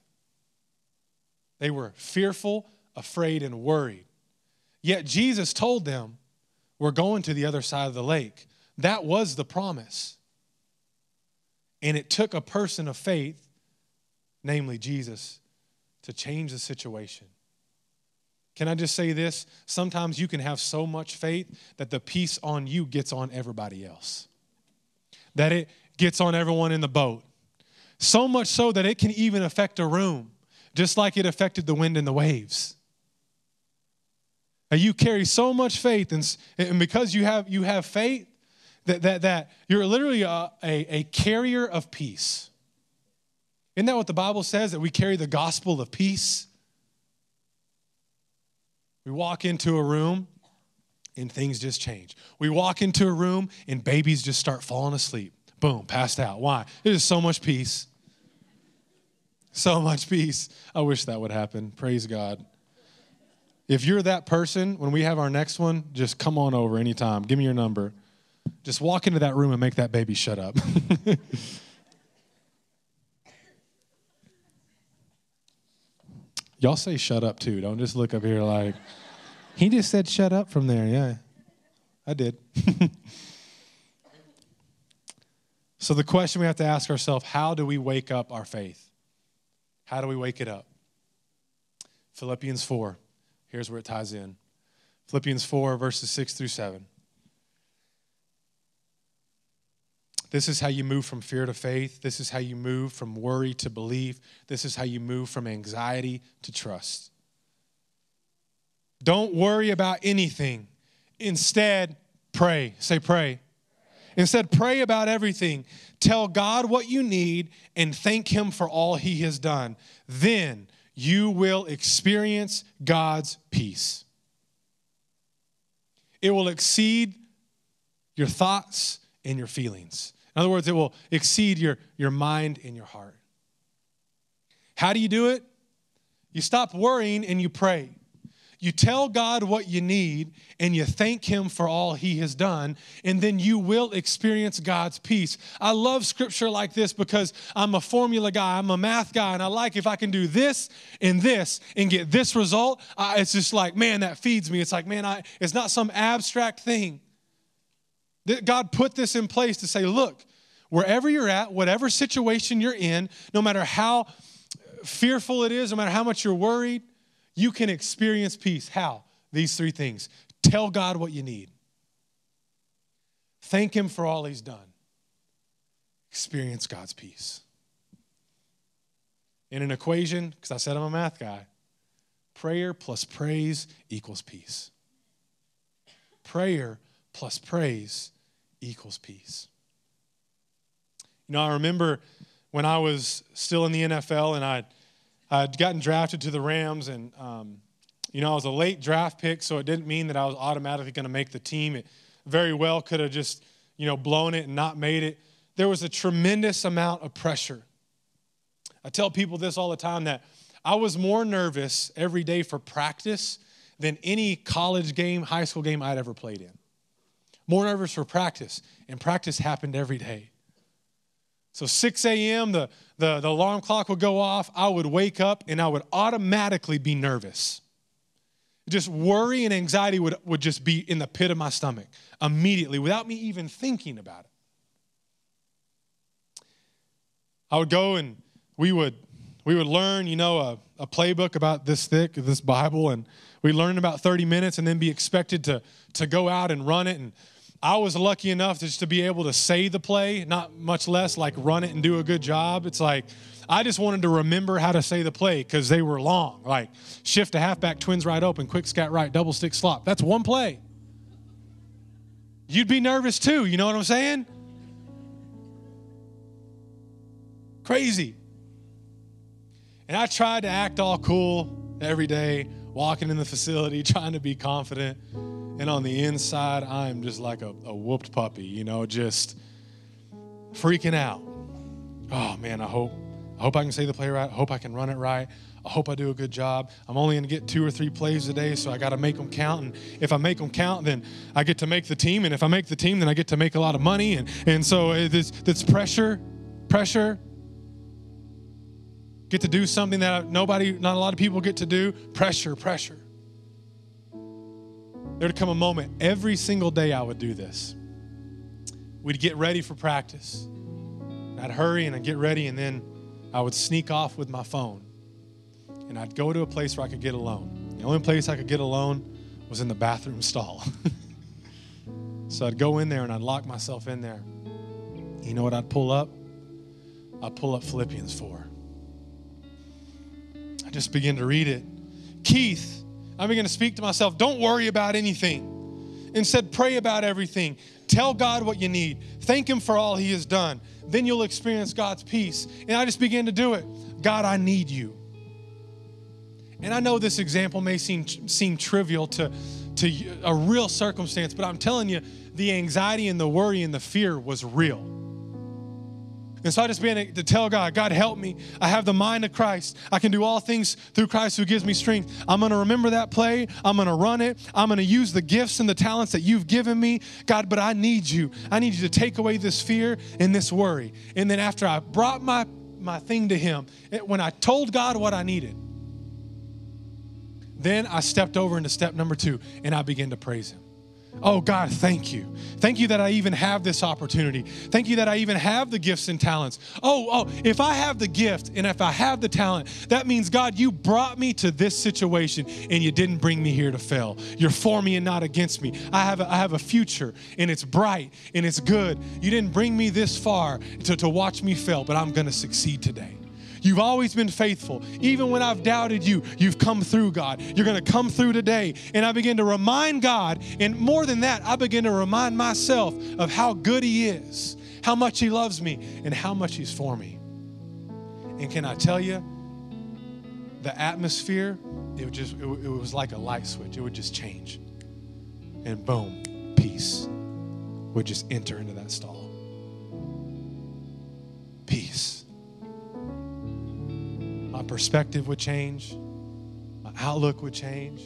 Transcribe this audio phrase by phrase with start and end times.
[1.58, 4.06] They were fearful, afraid, and worried.
[4.82, 6.18] Yet Jesus told them,
[6.78, 8.46] We're going to the other side of the lake.
[8.78, 10.16] That was the promise.
[11.82, 13.48] And it took a person of faith,
[14.42, 15.40] namely Jesus,
[16.02, 17.26] to change the situation.
[18.54, 19.46] Can I just say this?
[19.66, 23.84] Sometimes you can have so much faith that the peace on you gets on everybody
[23.86, 24.28] else,
[25.34, 27.22] that it gets on everyone in the boat.
[27.98, 30.32] So much so that it can even affect a room,
[30.74, 32.76] just like it affected the wind and the waves.
[34.70, 38.26] Now you carry so much faith, and, and because you have, you have faith,
[38.86, 42.50] that, that, that you're literally a, a, a carrier of peace.
[43.76, 44.72] Isn't that what the Bible says?
[44.72, 46.48] That we carry the gospel of peace?
[49.04, 50.28] We walk into a room
[51.16, 52.16] and things just change.
[52.38, 55.32] We walk into a room and babies just start falling asleep.
[55.60, 56.40] Boom, passed out.
[56.40, 56.64] Why?
[56.82, 57.86] There's so much peace.
[59.52, 60.48] So much peace.
[60.74, 61.72] I wish that would happen.
[61.72, 62.44] Praise God.
[63.68, 67.22] If you're that person, when we have our next one, just come on over anytime.
[67.22, 67.92] Give me your number.
[68.64, 70.56] Just walk into that room and make that baby shut up.
[76.62, 77.60] Y'all say shut up too.
[77.60, 78.76] Don't just look up here like,
[79.56, 80.86] he just said shut up from there.
[80.86, 81.16] Yeah,
[82.06, 82.36] I did.
[85.78, 88.92] so the question we have to ask ourselves how do we wake up our faith?
[89.86, 90.68] How do we wake it up?
[92.12, 92.96] Philippians 4.
[93.48, 94.36] Here's where it ties in
[95.08, 96.86] Philippians 4, verses 6 through 7.
[100.32, 102.00] This is how you move from fear to faith.
[102.00, 104.18] This is how you move from worry to belief.
[104.46, 107.10] This is how you move from anxiety to trust.
[109.04, 110.68] Don't worry about anything.
[111.18, 111.96] Instead,
[112.32, 112.74] pray.
[112.78, 113.40] Say, pray.
[114.16, 115.66] Instead, pray about everything.
[116.00, 119.76] Tell God what you need and thank Him for all He has done.
[120.08, 124.06] Then you will experience God's peace.
[126.22, 127.16] It will exceed
[128.16, 130.14] your thoughts and your feelings.
[130.34, 133.16] In other words, it will exceed your, your mind and your heart.
[134.76, 135.44] How do you do it?
[136.32, 137.90] You stop worrying and you pray.
[138.62, 142.76] You tell God what you need and you thank Him for all He has done,
[143.04, 145.36] and then you will experience God's peace.
[145.60, 149.42] I love scripture like this because I'm a formula guy, I'm a math guy, and
[149.42, 150.68] I like if I can do this
[151.00, 154.60] and this and get this result, I, it's just like, man, that feeds me.
[154.60, 157.00] It's like, man, I, it's not some abstract thing.
[158.44, 160.24] God put this in place to say, look,
[160.68, 164.06] wherever you're at, whatever situation you're in, no matter how
[164.84, 166.82] fearful it is, no matter how much you're worried,
[167.34, 168.68] you can experience peace.
[168.68, 169.04] How?
[169.32, 170.08] These three things.
[170.42, 171.50] Tell God what you need.
[173.42, 174.72] Thank Him for all He's done.
[176.10, 177.40] Experience God's peace.
[179.50, 181.46] In an equation, because I said I'm a math guy,
[182.34, 184.70] prayer plus praise equals peace.
[186.24, 186.78] Prayer
[187.12, 188.11] plus praise
[188.62, 189.48] equals peace.
[191.28, 192.00] You know, I remember
[192.50, 194.66] when I was still in the NFL and I'd
[195.30, 197.62] I'd gotten drafted to the Rams, and um,
[198.12, 200.34] you know I was a late draft pick, so it didn't mean that I was
[200.34, 201.74] automatically going to make the team.
[201.74, 201.86] It
[202.26, 203.42] very well could have just
[203.78, 205.18] you know blown it and not made it.
[205.56, 207.62] There was a tremendous amount of pressure.
[208.84, 210.22] I tell people this all the time that
[210.64, 213.38] I was more nervous every day for practice
[213.78, 216.52] than any college game, high school game I'd ever played in.
[217.46, 220.30] More nervous for practice, and practice happened every day.
[221.52, 224.50] So 6 a.m., the, the, the alarm clock would go off.
[224.54, 227.60] I would wake up and I would automatically be nervous.
[228.68, 231.86] Just worry and anxiety would, would just be in the pit of my stomach
[232.22, 234.30] immediately without me even thinking about it.
[237.50, 238.16] I would go and
[238.56, 238.94] we would
[239.44, 243.06] we would learn, you know, a, a playbook about this thick, this Bible, and
[243.42, 245.62] we learn about 30 minutes and then be expected to,
[245.94, 247.12] to go out and run it and
[247.62, 251.16] I was lucky enough just to be able to say the play, not much less
[251.16, 252.66] like run it and do a good job.
[252.66, 253.04] It's like
[253.48, 256.42] I just wanted to remember how to say the play because they were long.
[256.44, 256.70] Like
[257.04, 259.84] shift to halfback, twins right open, quick scat right, double stick slop.
[259.84, 260.58] That's one play.
[262.48, 264.26] You'd be nervous too, you know what I'm saying?
[267.62, 268.16] Crazy.
[269.86, 274.20] And I tried to act all cool every day, walking in the facility, trying to
[274.20, 274.98] be confident.
[275.58, 279.38] And on the inside, I'm just like a, a whooped puppy, you know, just
[280.52, 281.22] freaking out.
[282.10, 282.92] Oh man, I hope
[283.38, 284.30] I hope I can say the play right.
[284.30, 285.26] I hope I can run it right.
[285.64, 286.70] I hope I do a good job.
[286.88, 288.96] I'm only going to get two or three plays a day, so I got to
[288.96, 289.62] make them count.
[289.62, 292.24] And if I make them count, then I get to make the team.
[292.24, 294.14] And if I make the team, then I get to make a lot of money.
[294.14, 296.20] And, and so uh, it's, it's pressure,
[296.68, 297.18] pressure.
[299.28, 301.92] Get to do something that nobody, not a lot of people get to do.
[301.92, 303.01] Pressure, pressure
[305.18, 307.74] there would come a moment every single day I would do this.
[309.02, 310.46] We'd get ready for practice.
[311.40, 312.82] I'd hurry and I'd get ready, and then
[313.34, 314.84] I would sneak off with my phone.
[315.88, 317.76] And I'd go to a place where I could get alone.
[317.78, 320.62] The only place I could get alone was in the bathroom stall.
[322.28, 324.22] so I'd go in there and I'd lock myself in there.
[325.22, 326.08] You know what I'd pull up?
[327.22, 328.46] I'd pull up Philippians 4.
[330.66, 331.64] I just begin to read it.
[332.24, 332.81] Keith,
[333.18, 334.18] I'm going to speak to myself.
[334.18, 336.10] Don't worry about anything.
[336.14, 337.56] Instead, pray about everything.
[337.86, 339.02] Tell God what you need.
[339.22, 340.60] Thank Him for all He has done.
[340.86, 342.46] Then you'll experience God's peace.
[342.68, 343.64] And I just began to do it.
[344.02, 344.96] God, I need you.
[346.60, 349.32] And I know this example may seem, seem trivial to,
[349.76, 352.00] to a real circumstance, but I'm telling you,
[352.34, 355.01] the anxiety and the worry and the fear was real.
[356.44, 358.36] And so I just began to tell God, God, help me.
[358.60, 359.76] I have the mind of Christ.
[359.90, 362.24] I can do all things through Christ who gives me strength.
[362.26, 363.46] I'm going to remember that play.
[363.64, 364.38] I'm going to run it.
[364.54, 367.00] I'm going to use the gifts and the talents that you've given me.
[367.26, 368.30] God, but I need you.
[368.50, 370.92] I need you to take away this fear and this worry.
[371.16, 372.46] And then after I brought my,
[372.80, 375.56] my thing to Him, it, when I told God what I needed,
[377.56, 380.60] then I stepped over into step number two and I began to praise Him.
[381.20, 382.26] Oh, God, thank you.
[382.58, 384.42] Thank you that I even have this opportunity.
[384.42, 386.58] Thank you that I even have the gifts and talents.
[386.82, 390.30] Oh, oh, if I have the gift and if I have the talent, that means,
[390.30, 394.16] God, you brought me to this situation and you didn't bring me here to fail.
[394.38, 395.78] You're for me and not against me.
[395.92, 398.98] I have a, I have a future and it's bright and it's good.
[399.20, 402.32] You didn't bring me this far to, to watch me fail, but I'm going to
[402.32, 403.16] succeed today.
[403.62, 404.82] You've always been faithful.
[405.00, 407.40] Even when I've doubted you, you've come through, God.
[407.40, 408.74] You're going to come through today.
[408.92, 412.94] And I begin to remind God, and more than that, I begin to remind myself
[413.18, 416.96] of how good He is, how much He loves me, and how much He's for
[416.96, 417.18] me.
[418.38, 419.24] And can I tell you,
[420.62, 421.58] the atmosphere,
[421.96, 423.76] it, just, it, it was like a light switch.
[423.76, 424.60] It would just change.
[425.64, 427.06] And boom, peace
[427.94, 429.30] would just enter into that stall.
[431.66, 432.21] Peace
[434.52, 435.96] my perspective would change,
[436.82, 438.02] my outlook would change.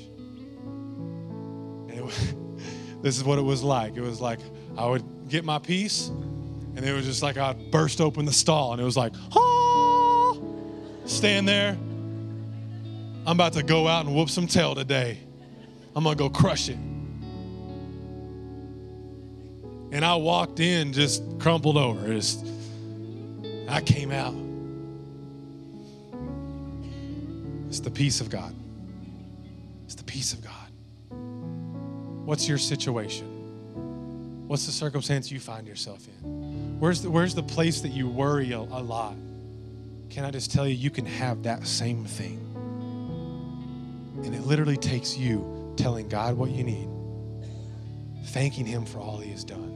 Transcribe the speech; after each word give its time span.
And 1.88 1.90
it 1.90 2.04
this 3.02 3.18
is 3.18 3.24
what 3.24 3.38
it 3.38 3.42
was 3.42 3.64
like. 3.64 3.96
It 3.96 4.00
was 4.00 4.20
like 4.20 4.38
I 4.78 4.86
would 4.86 5.28
get 5.28 5.44
my 5.44 5.58
peace, 5.58 6.08
and 6.08 6.84
it 6.84 6.92
was 6.92 7.04
just 7.04 7.20
like 7.22 7.36
I'd 7.36 7.72
burst 7.72 8.00
open 8.00 8.24
the 8.24 8.32
stall, 8.32 8.72
and 8.72 8.80
it 8.80 8.84
was 8.84 8.96
like, 8.96 9.12
ah, 9.34 10.36
stand 11.04 11.48
there. 11.48 11.76
I'm 13.26 13.32
about 13.32 13.54
to 13.54 13.64
go 13.64 13.88
out 13.88 14.06
and 14.06 14.14
whoop 14.14 14.30
some 14.30 14.46
tail 14.46 14.76
today. 14.76 15.18
I'm 15.96 16.04
gonna 16.04 16.14
go 16.14 16.30
crush 16.30 16.68
it. 16.68 16.78
And 19.90 20.04
I 20.04 20.14
walked 20.14 20.60
in 20.60 20.92
just 20.92 21.24
crumpled 21.40 21.76
over. 21.76 22.06
Just, 22.12 22.46
I 23.68 23.80
came 23.80 24.12
out. 24.12 24.45
It's 27.68 27.80
the 27.80 27.90
peace 27.90 28.20
of 28.20 28.30
God. 28.30 28.54
It's 29.84 29.94
the 29.94 30.04
peace 30.04 30.32
of 30.32 30.42
God. 30.42 30.52
What's 32.24 32.48
your 32.48 32.58
situation? 32.58 34.46
What's 34.48 34.66
the 34.66 34.72
circumstance 34.72 35.30
you 35.30 35.40
find 35.40 35.66
yourself 35.66 36.06
in? 36.06 36.78
Where's 36.78 37.02
the, 37.02 37.10
where's 37.10 37.34
the 37.34 37.42
place 37.42 37.80
that 37.80 37.90
you 37.90 38.08
worry 38.08 38.52
a, 38.52 38.58
a 38.58 38.82
lot? 38.82 39.16
Can 40.10 40.24
I 40.24 40.30
just 40.30 40.52
tell 40.52 40.66
you, 40.66 40.74
you 40.74 40.90
can 40.90 41.04
have 41.06 41.42
that 41.44 41.66
same 41.66 42.04
thing. 42.04 42.38
And 44.24 44.34
it 44.34 44.42
literally 44.42 44.76
takes 44.76 45.16
you 45.16 45.74
telling 45.76 46.08
God 46.08 46.36
what 46.36 46.50
you 46.50 46.64
need, 46.64 46.88
thanking 48.26 48.66
Him 48.66 48.86
for 48.86 48.98
all 48.98 49.18
He 49.18 49.30
has 49.30 49.44
done. 49.44 49.74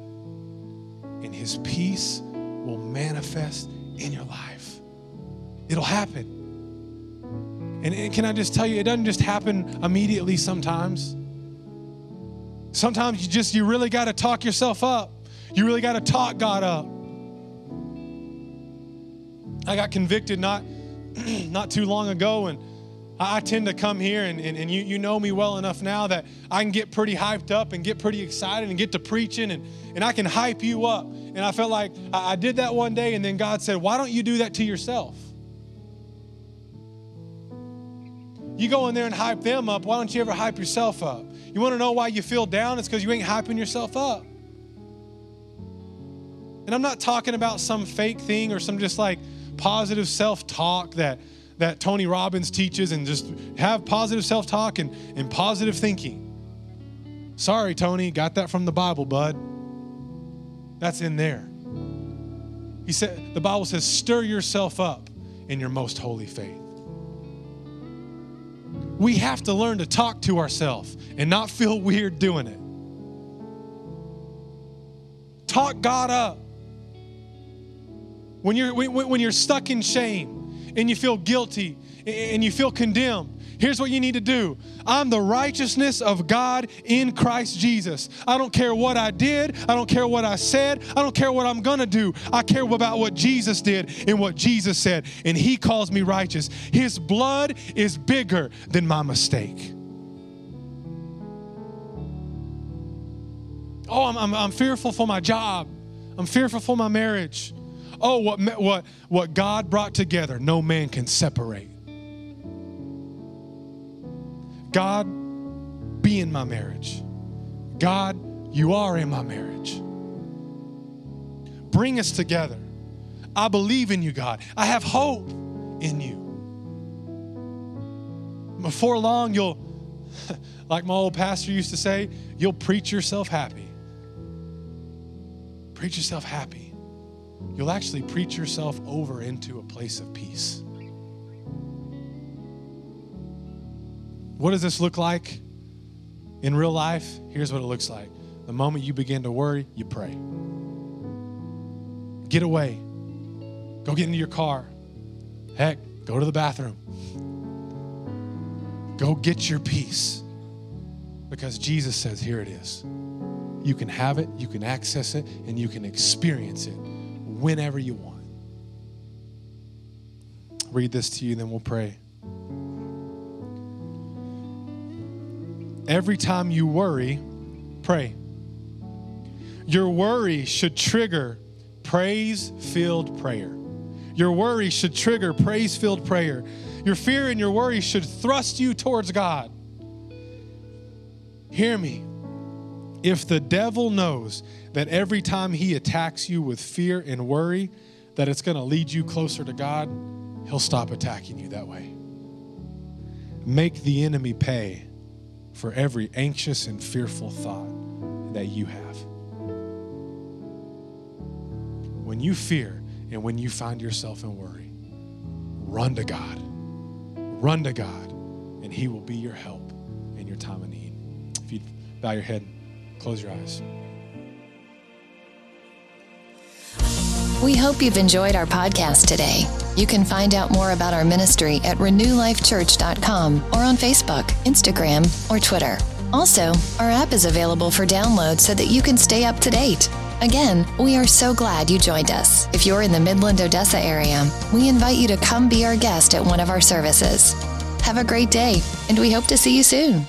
And 1.22 1.35
His 1.35 1.59
peace 1.59 2.20
will 2.33 2.79
manifest 2.79 3.68
in 3.98 4.12
your 4.12 4.24
life. 4.24 4.81
It'll 5.68 5.85
happen. 5.85 6.39
And, 7.83 8.12
can 8.12 8.25
I 8.25 8.33
just 8.33 8.55
tell 8.55 8.66
you, 8.66 8.79
it 8.79 8.85
doesn't 8.85 9.07
just 9.07 9.21
happen 9.21 9.83
immediately 9.83 10.37
sometimes. 10.37 11.16
Sometimes 12.73 13.23
you 13.23 13.29
just, 13.29 13.55
you 13.55 13.64
really 13.64 13.88
got 13.88 14.05
to 14.05 14.12
talk 14.12 14.45
yourself 14.45 14.85
up. 14.85 15.12
You 15.55 15.66
really 15.66 15.81
got 15.81 15.95
to 15.95 16.01
talk 16.01 16.38
God 16.38 16.62
up. 16.62 16.87
I 19.66 19.77
got 19.77 19.90
convicted 19.90 20.38
not, 20.38 20.62
not 21.49 21.71
too 21.71 21.87
long 21.87 22.09
ago, 22.09 22.47
and 22.47 22.59
I 23.19 23.40
tend 23.40 23.66
to 23.66 23.75
come 23.75 24.01
here, 24.01 24.25
and, 24.25 24.40
and, 24.40 24.57
and 24.57 24.71
you, 24.71 24.83
you 24.83 24.99
know 24.99 25.21
me 25.21 25.33
well 25.33 25.59
enough 25.59 25.83
now 25.83 26.07
that 26.07 26.25
I 26.51 26.62
can 26.62 26.71
get 26.71 26.90
pretty 26.90 27.14
hyped 27.14 27.51
up 27.51 27.73
and 27.73 27.85
get 27.85 27.99
pretty 27.99 28.23
excited 28.23 28.71
and 28.71 28.79
get 28.79 28.93
to 28.93 28.99
preaching, 28.99 29.51
and, 29.51 29.66
and 29.95 30.03
I 30.03 30.12
can 30.12 30.25
hype 30.25 30.62
you 30.62 30.87
up. 30.87 31.05
And 31.05 31.40
I 31.40 31.53
felt 31.53 31.71
like 31.71 31.93
I, 32.12 32.33
I 32.33 32.37
did 32.37 32.57
that 32.57 32.75
one 32.75 32.95
day, 32.95 33.14
and 33.14 33.25
then 33.25 33.37
God 33.37 33.61
said, 33.61 33.77
Why 33.77 33.99
don't 33.99 34.11
you 34.11 34.23
do 34.23 34.38
that 34.38 34.55
to 34.55 34.64
yourself? 34.64 35.16
You 38.61 38.68
go 38.68 38.88
in 38.88 38.94
there 38.94 39.07
and 39.07 39.14
hype 39.14 39.40
them 39.40 39.70
up. 39.70 39.87
Why 39.87 39.96
don't 39.96 40.14
you 40.14 40.20
ever 40.20 40.33
hype 40.33 40.59
yourself 40.59 41.03
up? 41.03 41.25
You 41.46 41.62
want 41.62 41.73
to 41.73 41.79
know 41.79 41.92
why 41.92 42.09
you 42.09 42.20
feel 42.20 42.44
down? 42.44 42.79
It's 42.79 42.88
because 42.88 43.03
you 43.03 43.11
ain't 43.11 43.25
hyping 43.25 43.57
yourself 43.57 43.96
up. 43.96 44.23
And 46.66 46.75
I'm 46.75 46.83
not 46.83 47.01
talking 47.01 47.33
about 47.33 47.59
some 47.59 47.87
fake 47.87 48.20
thing 48.20 48.53
or 48.53 48.61
some 48.61 48.79
just 48.79 48.99
like 48.99 49.18
positive 49.57 50.07
self 50.07 50.46
talk 50.46 50.92
that, 50.96 51.20
that 51.57 51.81
Tony 51.81 52.07
Robbins 52.07 52.51
teaches 52.51 52.92
and 52.92 53.07
just 53.07 53.33
have 53.57 53.87
positive 53.87 54.27
self 54.27 54.44
talk 54.46 54.79
and, 54.79 54.94
and 55.16 55.31
positive 55.31 55.75
thinking. 55.75 57.33
Sorry, 57.37 57.75
Tony, 57.75 58.11
got 58.11 58.35
that 58.35 58.51
from 58.51 58.66
the 58.66 58.73
Bible, 58.73 59.07
bud. 59.07 59.38
That's 60.81 61.01
in 61.01 61.16
there. 61.16 61.49
He 62.85 62.92
said, 62.92 63.33
the 63.33 63.40
Bible 63.40 63.64
says, 63.64 63.87
stir 63.87 64.20
yourself 64.20 64.81
up 64.81 65.09
in 65.49 65.61
your 65.61 65.70
most 65.70 65.96
holy 65.96 66.27
faith 66.27 66.61
we 69.00 69.16
have 69.16 69.42
to 69.42 69.54
learn 69.54 69.78
to 69.78 69.86
talk 69.86 70.20
to 70.20 70.38
ourselves 70.38 70.94
and 71.16 71.30
not 71.30 71.48
feel 71.48 71.80
weird 71.80 72.18
doing 72.18 72.46
it. 72.46 72.58
Talk 75.48 75.80
God 75.80 76.10
up. 76.10 76.36
When 78.42 78.56
you're, 78.56 78.74
when 78.74 79.18
you're 79.18 79.32
stuck 79.32 79.70
in 79.70 79.80
shame 79.80 80.72
and 80.76 80.90
you 80.90 80.94
feel 80.94 81.16
guilty 81.16 81.78
and 82.06 82.44
you 82.44 82.52
feel 82.52 82.70
condemned, 82.70 83.39
Here's 83.61 83.79
what 83.79 83.90
you 83.90 84.01
need 84.01 84.14
to 84.14 84.20
do 84.20 84.57
I'm 84.87 85.11
the 85.11 85.20
righteousness 85.20 86.01
of 86.01 86.27
God 86.27 86.68
in 86.85 87.12
Christ 87.12 87.59
Jesus. 87.59 88.09
I 88.27 88.38
don't 88.38 88.53
care 88.53 88.75
what 88.75 88.96
I 88.96 89.11
did, 89.11 89.57
I 89.68 89.75
don't 89.75 89.88
care 89.88 90.09
what 90.09 90.25
I 90.25 90.37
said, 90.37 90.83
I 90.96 91.03
don't 91.03 91.14
care 91.14 91.31
what 91.31 91.46
I'm 91.46 91.61
gonna 91.61 91.87
do. 91.87 92.12
I 92.33 92.42
care 92.42 92.62
about 92.62 92.99
what 92.99 93.14
Jesus 93.14 93.61
did 93.61 93.92
and 94.09 94.18
what 94.18 94.35
Jesus 94.35 94.79
said, 94.79 95.07
and 95.25 95.37
He 95.37 95.57
calls 95.57 95.92
me 95.92 96.03
righteous. 96.03 96.49
His 96.73 96.99
blood 96.99 97.59
is 97.77 97.99
bigger 97.99 98.51
than 98.68 98.87
my 98.87 99.03
mistake. 99.03 99.75
Oh, 103.88 104.05
I'm, 104.05 104.16
I'm, 104.16 104.35
I'm 104.35 104.53
fearful 104.53 104.92
for 104.92 105.07
my 105.07 105.20
job. 105.20 105.68
I'm 106.16 106.27
fearful 106.27 106.61
for 106.61 106.77
my 106.77 106.88
marriage. 106.88 107.53
Oh, 108.01 108.18
what, 108.18 108.40
what, 108.59 108.85
what 109.09 109.35
God 109.35 109.68
brought 109.68 109.94
together, 109.94 110.38
no 110.38 110.62
man 110.62 110.88
can 110.88 111.07
separate. 111.07 111.69
God, 114.72 116.02
be 116.02 116.20
in 116.20 116.30
my 116.30 116.44
marriage. 116.44 117.02
God, 117.78 118.54
you 118.54 118.74
are 118.74 118.96
in 118.96 119.11
my 119.11 119.22
marriage. 119.22 119.80
Bring 121.70 121.98
us 121.98 122.11
together. 122.12 122.59
I 123.35 123.48
believe 123.48 123.90
in 123.90 124.02
you, 124.02 124.12
God. 124.12 124.40
I 124.56 124.66
have 124.66 124.83
hope 124.83 125.28
in 125.80 126.00
you. 126.00 126.18
Before 128.61 128.98
long, 128.98 129.35
you'll, 129.35 129.56
like 130.68 130.85
my 130.85 130.94
old 130.94 131.14
pastor 131.14 131.52
used 131.52 131.70
to 131.70 131.76
say, 131.76 132.11
you'll 132.38 132.52
preach 132.52 132.92
yourself 132.92 133.28
happy. 133.28 133.68
Preach 135.74 135.96
yourself 135.96 136.24
happy. 136.24 136.74
You'll 137.54 137.70
actually 137.70 138.02
preach 138.02 138.37
yourself 138.37 138.78
over 138.87 139.22
into 139.22 139.59
a 139.59 139.62
place 139.62 140.01
of 140.01 140.12
peace. 140.12 140.62
What 144.41 144.53
does 144.53 144.62
this 144.62 144.80
look 144.80 144.97
like 144.97 145.38
in 146.41 146.55
real 146.55 146.72
life? 146.72 147.07
Here's 147.28 147.53
what 147.53 147.61
it 147.61 147.66
looks 147.66 147.91
like. 147.91 148.09
The 148.47 148.55
moment 148.55 148.82
you 148.82 148.95
begin 148.95 149.22
to 149.24 149.30
worry, 149.30 149.66
you 149.74 149.84
pray. 149.84 150.16
Get 152.26 152.43
away. 152.43 152.78
Go 153.84 153.95
get 153.95 154.07
into 154.07 154.16
your 154.16 154.28
car. 154.28 154.64
Heck, 155.59 155.76
go 156.07 156.18
to 156.18 156.24
the 156.24 156.32
bathroom. 156.32 156.78
Go 158.97 159.14
get 159.14 159.51
your 159.51 159.59
peace. 159.59 160.22
Because 161.28 161.59
Jesus 161.59 161.95
says, 161.95 162.18
here 162.18 162.41
it 162.41 162.49
is. 162.49 162.82
You 163.62 163.74
can 163.74 163.91
have 163.91 164.16
it, 164.16 164.26
you 164.38 164.49
can 164.49 164.64
access 164.64 165.14
it, 165.14 165.26
and 165.47 165.59
you 165.59 165.68
can 165.68 165.84
experience 165.84 166.66
it 166.66 166.78
whenever 166.78 167.78
you 167.78 167.93
want. 167.93 168.24
read 170.72 170.93
this 170.93 171.11
to 171.18 171.26
you, 171.26 171.34
then 171.34 171.51
we'll 171.51 171.61
pray. 171.61 171.99
Every 175.91 176.16
time 176.16 176.53
you 176.53 176.68
worry, 176.68 177.18
pray. 177.82 178.14
Your 179.66 179.88
worry 179.88 180.45
should 180.45 180.76
trigger 180.76 181.41
praise 181.82 182.53
filled 182.61 183.20
prayer. 183.20 183.53
Your 184.14 184.30
worry 184.30 184.70
should 184.70 184.95
trigger 184.95 185.34
praise 185.34 185.76
filled 185.76 186.07
prayer. 186.07 186.45
Your 186.84 186.95
fear 186.95 187.28
and 187.28 187.41
your 187.41 187.51
worry 187.51 187.80
should 187.80 188.05
thrust 188.05 188.61
you 188.61 188.72
towards 188.72 189.11
God. 189.11 189.51
Hear 191.51 191.76
me. 191.76 192.05
If 193.03 193.26
the 193.26 193.41
devil 193.41 193.91
knows 193.91 194.45
that 194.74 194.86
every 194.86 195.20
time 195.20 195.53
he 195.53 195.74
attacks 195.74 196.30
you 196.30 196.41
with 196.41 196.61
fear 196.61 197.03
and 197.05 197.26
worry, 197.26 197.68
that 198.14 198.28
it's 198.28 198.43
going 198.43 198.57
to 198.57 198.62
lead 198.62 198.93
you 198.93 199.03
closer 199.03 199.43
to 199.43 199.53
God, 199.53 199.91
he'll 200.47 200.61
stop 200.61 200.93
attacking 200.93 201.41
you 201.41 201.49
that 201.49 201.66
way. 201.66 201.93
Make 203.45 203.82
the 203.82 204.05
enemy 204.05 204.34
pay 204.34 204.86
for 205.53 205.72
every 205.72 206.11
anxious 206.14 206.66
and 206.66 206.82
fearful 206.82 207.30
thought 207.30 208.32
that 208.34 208.46
you 208.46 208.66
have. 208.66 208.96
When 212.05 212.20
you 212.20 212.34
fear 212.34 212.82
and 213.11 213.22
when 213.22 213.38
you 213.38 213.48
find 213.48 213.80
yourself 213.80 214.22
in 214.22 214.36
worry, 214.36 214.70
run 215.66 215.94
to 215.96 216.05
God. 216.05 216.38
Run 217.42 217.64
to 217.64 217.72
God, 217.72 218.11
and 218.62 218.72
He 218.72 218.86
will 218.86 219.01
be 219.01 219.16
your 219.16 219.32
help 219.32 219.72
in 220.18 220.26
your 220.26 220.36
time 220.36 220.62
of 220.62 220.68
need. 220.68 220.92
If 221.42 221.51
you 221.51 221.61
bow 222.01 222.11
your 222.11 222.22
head, 222.22 222.46
close 222.98 223.22
your 223.22 223.32
eyes. 223.32 223.62
We 227.43 227.57
hope 227.57 227.80
you've 227.80 227.97
enjoyed 227.97 228.36
our 228.36 228.45
podcast 228.45 229.07
today. 229.07 229.45
You 229.74 229.86
can 229.86 230.05
find 230.05 230.34
out 230.34 230.51
more 230.51 230.72
about 230.72 230.93
our 230.93 231.07
ministry 231.07 231.59
at 231.64 231.78
renewlifechurch.com 231.78 233.45
or 233.55 233.61
on 233.61 233.76
Facebook, 233.76 234.24
Instagram, 234.45 235.30
or 235.30 235.38
Twitter. 235.38 235.78
Also, 236.12 236.53
our 236.78 236.91
app 236.91 237.12
is 237.12 237.24
available 237.24 237.70
for 237.70 237.86
download 237.86 238.41
so 238.41 238.53
that 238.53 238.66
you 238.66 238.82
can 238.82 238.99
stay 238.99 239.24
up 239.24 239.38
to 239.38 239.49
date. 239.49 239.88
Again, 240.20 240.66
we 240.78 240.97
are 240.97 241.07
so 241.07 241.32
glad 241.32 241.70
you 241.70 241.78
joined 241.78 242.11
us. 242.11 242.47
If 242.55 242.66
you're 242.66 242.82
in 242.82 242.93
the 242.93 243.01
Midland 243.01 243.41
Odessa 243.41 243.78
area, 243.78 244.30
we 244.53 244.68
invite 244.68 244.99
you 244.99 245.09
to 245.09 245.16
come 245.16 245.49
be 245.49 245.64
our 245.64 245.76
guest 245.76 246.14
at 246.14 246.22
one 246.22 246.41
of 246.41 246.51
our 246.51 246.61
services. 246.61 247.32
Have 247.80 247.97
a 247.97 248.05
great 248.05 248.30
day, 248.30 248.61
and 248.91 248.99
we 248.99 249.12
hope 249.12 249.24
to 249.28 249.38
see 249.38 249.57
you 249.57 249.62
soon. 249.62 250.05